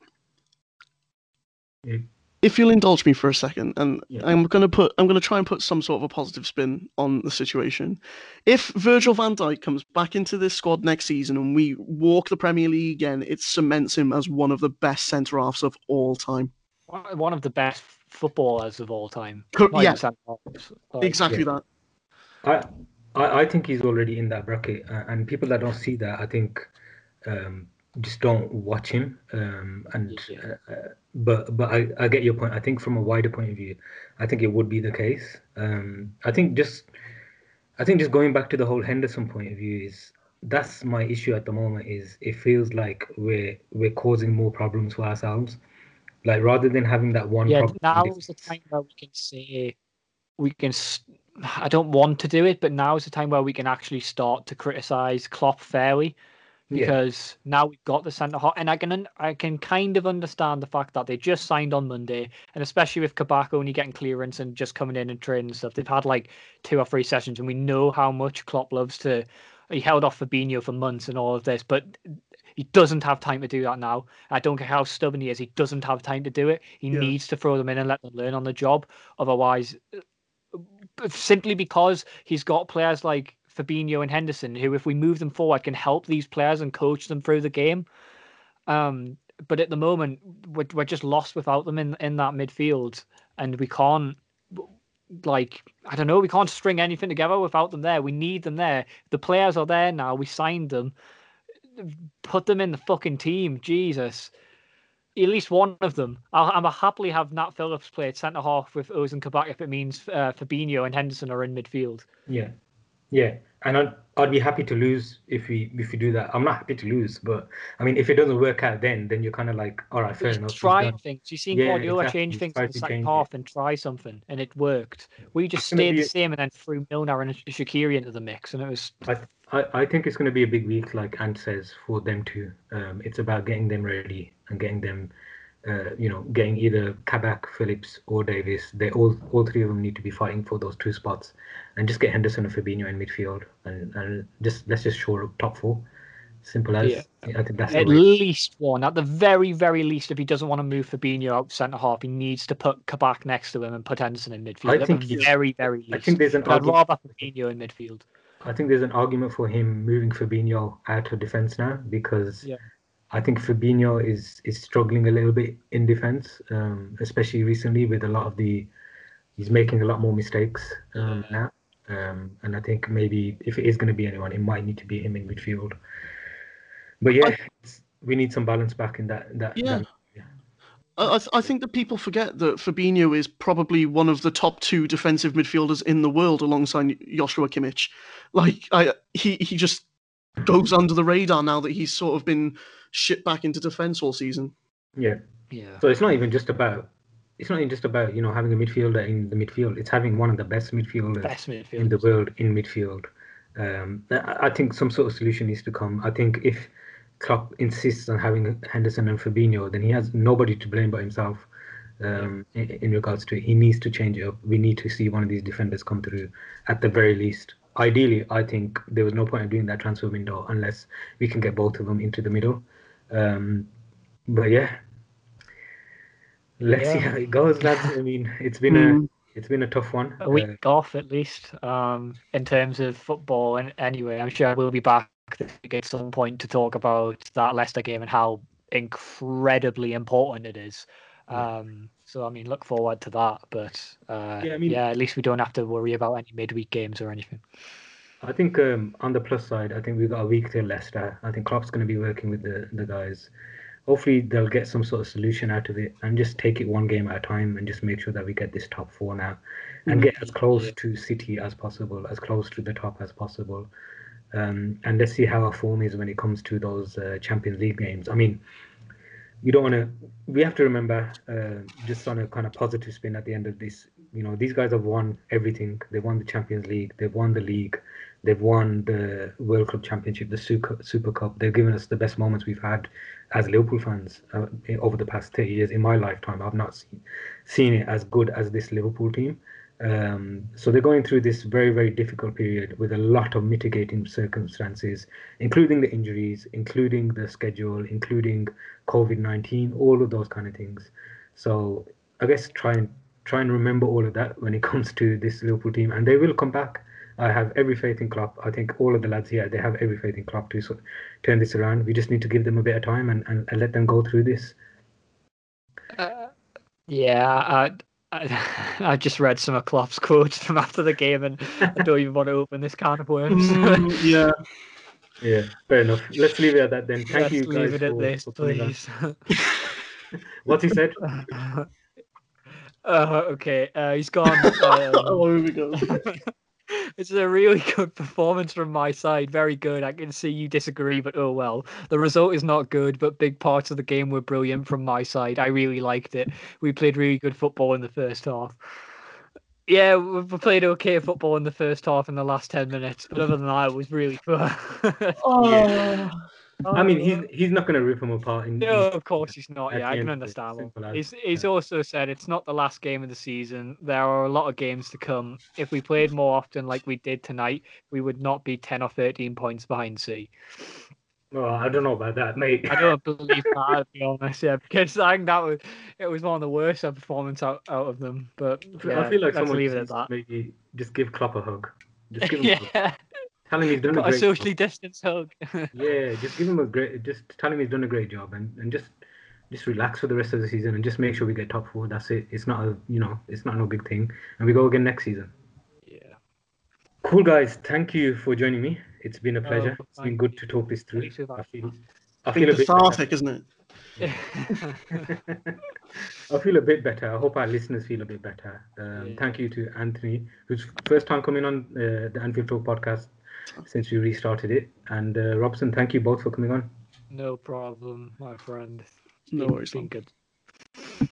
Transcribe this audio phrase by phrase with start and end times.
[1.83, 2.01] if,
[2.43, 4.21] if you'll indulge me for a second, and yeah.
[4.25, 7.23] I'm gonna put, I'm gonna try and put some sort of a positive spin on
[7.23, 7.99] the situation.
[8.45, 12.37] If Virgil Van Dijk comes back into this squad next season and we walk the
[12.37, 16.15] Premier League again, it cements him as one of the best centre halves of all
[16.15, 16.51] time.
[17.15, 19.43] One of the best footballers of all time.
[19.83, 19.95] yeah,
[20.93, 21.59] like, exactly yeah.
[22.43, 22.69] that.
[23.15, 25.95] I, I, I think he's already in that bracket, uh, and people that don't see
[25.97, 26.59] that, I think,
[27.25, 27.67] um,
[27.99, 29.19] just don't watch him.
[29.33, 30.39] Um, and yeah.
[30.39, 30.75] uh, uh,
[31.15, 32.53] but but I, I get your point.
[32.53, 33.75] I think from a wider point of view,
[34.19, 35.37] I think it would be the case.
[35.57, 36.83] Um, I think just
[37.79, 40.11] I think just going back to the whole Henderson point of view is
[40.43, 41.87] that's my issue at the moment.
[41.87, 45.57] Is it feels like we're we're causing more problems for ourselves.
[46.23, 47.47] Like rather than having that one.
[47.47, 49.75] Yeah, now is the time where we can say
[50.37, 50.71] we can.
[51.43, 54.01] I don't want to do it, but now is the time where we can actually
[54.01, 56.15] start to criticize Klopp fairly,
[56.69, 57.49] because yeah.
[57.49, 60.67] now we've got the centre hot, and I can I can kind of understand the
[60.67, 64.55] fact that they just signed on Monday, and especially with Kabak only getting clearance and
[64.55, 66.29] just coming in and training and stuff, they've had like
[66.63, 69.25] two or three sessions, and we know how much Klopp loves to.
[69.69, 71.85] He held off Fabinho for months and all of this, but
[72.55, 74.05] he doesn't have time to do that now.
[74.29, 75.37] I don't care how stubborn he is.
[75.37, 76.61] He doesn't have time to do it.
[76.79, 76.99] He yeah.
[76.99, 78.85] needs to throw them in and let them learn on the job.
[79.19, 85.19] Otherwise, uh, simply because he's got players like Fabinho and Henderson, who, if we move
[85.19, 87.85] them forward, can help these players and coach them through the game.
[88.67, 93.03] Um, but at the moment, we're, we're just lost without them in in that midfield,
[93.37, 94.15] and we can't
[95.25, 98.01] like I don't know, we can't string anything together without them there.
[98.01, 98.85] We need them there.
[99.09, 100.15] The players are there now.
[100.15, 100.93] We signed them
[102.23, 103.59] put them in the fucking team.
[103.61, 104.31] Jesus.
[105.17, 106.19] at least one of them.
[106.33, 109.61] I'll, I'm a happily have Nat Phillips play at centre half with Ozan Kabak if
[109.61, 112.05] it means uh, Fabinho and Henderson are in midfield.
[112.27, 112.49] Yeah,
[113.09, 116.29] yeah, and I'd, I'd be happy to lose if we if we do that.
[116.33, 119.21] I'm not happy to lose, but I mean, if it doesn't work out, then then
[119.21, 120.55] you're kind of like, all right, fair Just enough.
[120.55, 121.21] trying things.
[121.29, 122.21] You've seen Yeah, Guardiola exactly.
[122.21, 125.09] change things in the second half and try something, and it worked.
[125.33, 128.53] We just stayed be the same and then threw Milner and Shaqiri into the mix,
[128.53, 129.17] and it was I,
[129.51, 132.23] I, I think it's going to be a big week, like Ant says, for them
[132.23, 132.51] too.
[132.71, 135.11] Um, it's about getting them ready and getting them,
[135.67, 138.71] uh, you know, getting either Kabak, Phillips, or Davies.
[138.73, 141.33] They all, all three of them need to be fighting for those two spots,
[141.75, 145.37] and just get Henderson and Fabinho in midfield, and, and just let's just shore up
[145.37, 145.81] top four.
[146.43, 146.91] Simple as.
[146.91, 147.01] Yeah.
[147.23, 148.83] I think that's at least one.
[148.83, 152.01] At the very, very least, if he doesn't want to move Fabinho out centre half,
[152.01, 154.81] he needs to put Kabak next to him and put Henderson in midfield.
[154.81, 155.93] I think very, very least.
[155.93, 158.01] I think there's an I'd rather Fabinho in midfield.
[158.45, 162.57] I think there's an argument for him moving Fabinho out of defense now because Yeah.
[163.11, 168.03] I think Fabinho is is struggling a little bit in defense, um, especially recently with
[168.03, 168.65] a lot of the
[169.37, 171.51] he's making a lot more mistakes um, now.
[171.89, 174.77] Um, and I think maybe if it is going to be anyone, it might need
[174.77, 175.73] to be him in midfield.
[177.01, 179.37] But yeah, it's, we need some balance back in that.
[179.39, 179.79] that Yeah.
[179.79, 179.87] that-
[180.97, 184.31] I, I th- I think that people forget that Fabinho is probably one of the
[184.31, 187.89] top two defensive midfielders in the world alongside Joshua Kimmich.
[188.33, 189.83] Like, I, he, he just
[190.45, 192.57] goes under the radar now that he's sort of been
[192.91, 194.53] shipped back into defence all season.
[194.97, 195.15] yeah.
[195.49, 195.79] Yeah.
[195.81, 196.87] So it's not even just about
[197.37, 199.77] it's not even just about you know having a midfielder in the midfield.
[199.77, 201.73] It's having one of the best midfielders Best midfield.
[201.73, 203.03] in the world in midfield.
[203.57, 205.99] Um, I I think some sort of solution needs to come.
[206.05, 206.69] I think if
[207.21, 211.47] Klopp insists on having Henderson and Fabinho, then he has nobody to blame but himself.
[212.03, 214.35] Um, in, in regards to it, he needs to change it up.
[214.43, 216.31] We need to see one of these defenders come through
[216.67, 217.53] at the very least.
[217.77, 220.87] Ideally, I think there was no point in doing that transfer window unless
[221.19, 222.63] we can get both of them into the middle.
[223.11, 223.67] Um,
[224.27, 224.77] but yeah,
[226.59, 227.85] let's see how it goes, lads.
[227.97, 229.05] I mean, it's been Mm.
[229.05, 230.17] a it's been a tough one.
[230.19, 233.57] a Uh, week off at least um, in terms of football.
[233.57, 237.81] And anyway, I'm sure we'll be back at some point to talk about that Leicester
[237.81, 238.41] game and how
[238.71, 240.87] incredibly important it is.
[241.27, 243.39] Um, so I mean, look forward to that.
[243.51, 246.31] But uh, Yeah, yeah, I mean- at least we don't have to worry about any
[246.33, 247.39] midweek games or anything.
[248.23, 251.17] I think um, on the plus side, I think we've got a week till Leicester.
[251.23, 253.29] I think Klopp's going to be working with the, the guys.
[253.87, 256.85] Hopefully, they'll get some sort of solution out of it and just take it one
[256.85, 259.37] game at a time and just make sure that we get this top four now
[259.87, 260.71] and get as close Yeah.
[260.75, 263.67] to City as possible, as close to the top as possible.
[264.33, 267.59] Um, and let's see how our form is when it comes to those uh, Champions
[267.59, 268.07] League games.
[268.07, 268.39] I mean,
[269.43, 269.89] we don't want to.
[270.27, 273.47] We have to remember, uh, just on a kind of positive spin at the end
[273.47, 273.87] of this.
[274.13, 275.81] You know, these guys have won everything.
[275.91, 276.93] They won the Champions League.
[276.97, 277.79] They've won the league.
[278.23, 281.39] They've won the World Club Championship, the Super, Super Cup.
[281.39, 282.87] They've given us the best moments we've had
[283.33, 284.45] as Liverpool fans uh,
[284.79, 285.71] over the past 30 years.
[285.71, 287.01] In my lifetime, I've not seen,
[287.45, 289.39] seen it as good as this Liverpool team.
[289.83, 294.05] Um, so they're going through this very, very difficult period with a lot of mitigating
[294.05, 295.07] circumstances,
[295.39, 298.47] including the injuries, including the schedule, including
[298.87, 300.91] COVID 19, all of those kind of things.
[301.35, 301.85] So
[302.19, 302.89] I guess try and
[303.25, 306.17] try and remember all of that when it comes to this Liverpool team, and they
[306.17, 306.85] will come back.
[307.17, 308.37] I have every faith in Klopp.
[308.43, 310.79] I think all of the lads here they have every faith in Klopp to sort
[310.79, 310.85] of
[311.23, 311.85] turn this around.
[311.85, 313.85] We just need to give them a bit of time and, and, and let them
[313.85, 314.53] go through this.
[315.97, 316.27] Uh,
[316.87, 317.69] yeah,
[318.11, 321.99] I, I just read some of Klopp's quotes from after the game, and I don't
[321.99, 323.49] even want to open this can of worms.
[323.49, 324.31] Mm, yeah.
[325.21, 326.01] Yeah, fair enough.
[326.15, 327.05] Let's leave it at that then.
[327.05, 328.67] Thank Let's you guys leave it at this, for coming on.
[328.67, 328.89] please.
[330.43, 330.91] What he said?
[331.31, 331.65] uh,
[332.85, 334.37] okay, uh, he's gone.
[334.45, 335.73] Um, oh, here we go.
[336.97, 339.31] It's a really good performance from my side.
[339.31, 339.83] Very good.
[339.83, 341.65] I can see you disagree, but oh well.
[341.89, 345.03] The result is not good, but big parts of the game were brilliant from my
[345.03, 345.39] side.
[345.39, 346.29] I really liked it.
[346.61, 348.55] We played really good football in the first half.
[349.67, 353.07] Yeah, we we played okay football in the first half in the last 10 minutes,
[353.09, 354.49] but other than that, it was really poor.
[355.23, 356.09] Oh.
[356.65, 358.47] I oh, mean, he's he's not going to rip them apart.
[358.47, 359.73] In, No, of course he's not.
[359.73, 360.71] Yeah, I can understand.
[360.83, 361.49] as, he's he's yeah.
[361.49, 363.77] also said it's not the last game of the season.
[363.81, 365.37] There are a lot of games to come.
[365.57, 368.89] If we played more often like we did tonight, we would not be ten or
[368.89, 370.29] thirteen points behind C.
[371.31, 372.69] Well, I don't know about that, mate.
[372.69, 374.43] I don't believe that, to be honest.
[374.43, 375.59] Yeah, because I think that was
[375.97, 378.29] it was one of the worst performance out, out of them.
[378.35, 380.09] But yeah, I feel like someone leave it at that.
[380.09, 381.69] maybe just give Klopp a hug.
[382.11, 382.93] Just give him a hug.
[383.51, 384.57] Yeah, Tell him he's done a got a great socially job.
[384.69, 385.31] distanced hug.
[385.73, 387.03] Yeah, just give him a great.
[387.03, 388.85] Just tell him he's done a great job, and, and just
[389.51, 391.67] just relax for the rest of the season, and just make sure we get top
[391.71, 391.87] four.
[391.87, 392.27] That's it.
[392.31, 394.09] It's not a you know, it's not no big thing,
[394.39, 395.29] and we go again next season.
[395.85, 395.97] yeah.
[397.03, 398.79] Cool guys, thank you for joining me.
[399.01, 399.77] It's been a No, pleasure.
[399.89, 401.01] it's been good to talk this through.
[401.03, 401.71] I feel,
[402.25, 402.67] I feel a bit.
[402.67, 403.43] cathartic, isn't it?
[406.31, 407.13] I feel a bit better.
[407.13, 408.63] I hope our listeners feel a bit better.
[408.79, 409.15] Um, Yeah.
[409.17, 413.07] Thank you to Anthony, who's first time coming on uh, the Anfield Talk podcast
[413.65, 415.71] since we restarted it, and uh, Robson.
[415.71, 416.69] Thank you both for coming on.
[417.09, 418.83] no problem, my friend.
[419.31, 420.11] No Been- worries, been good.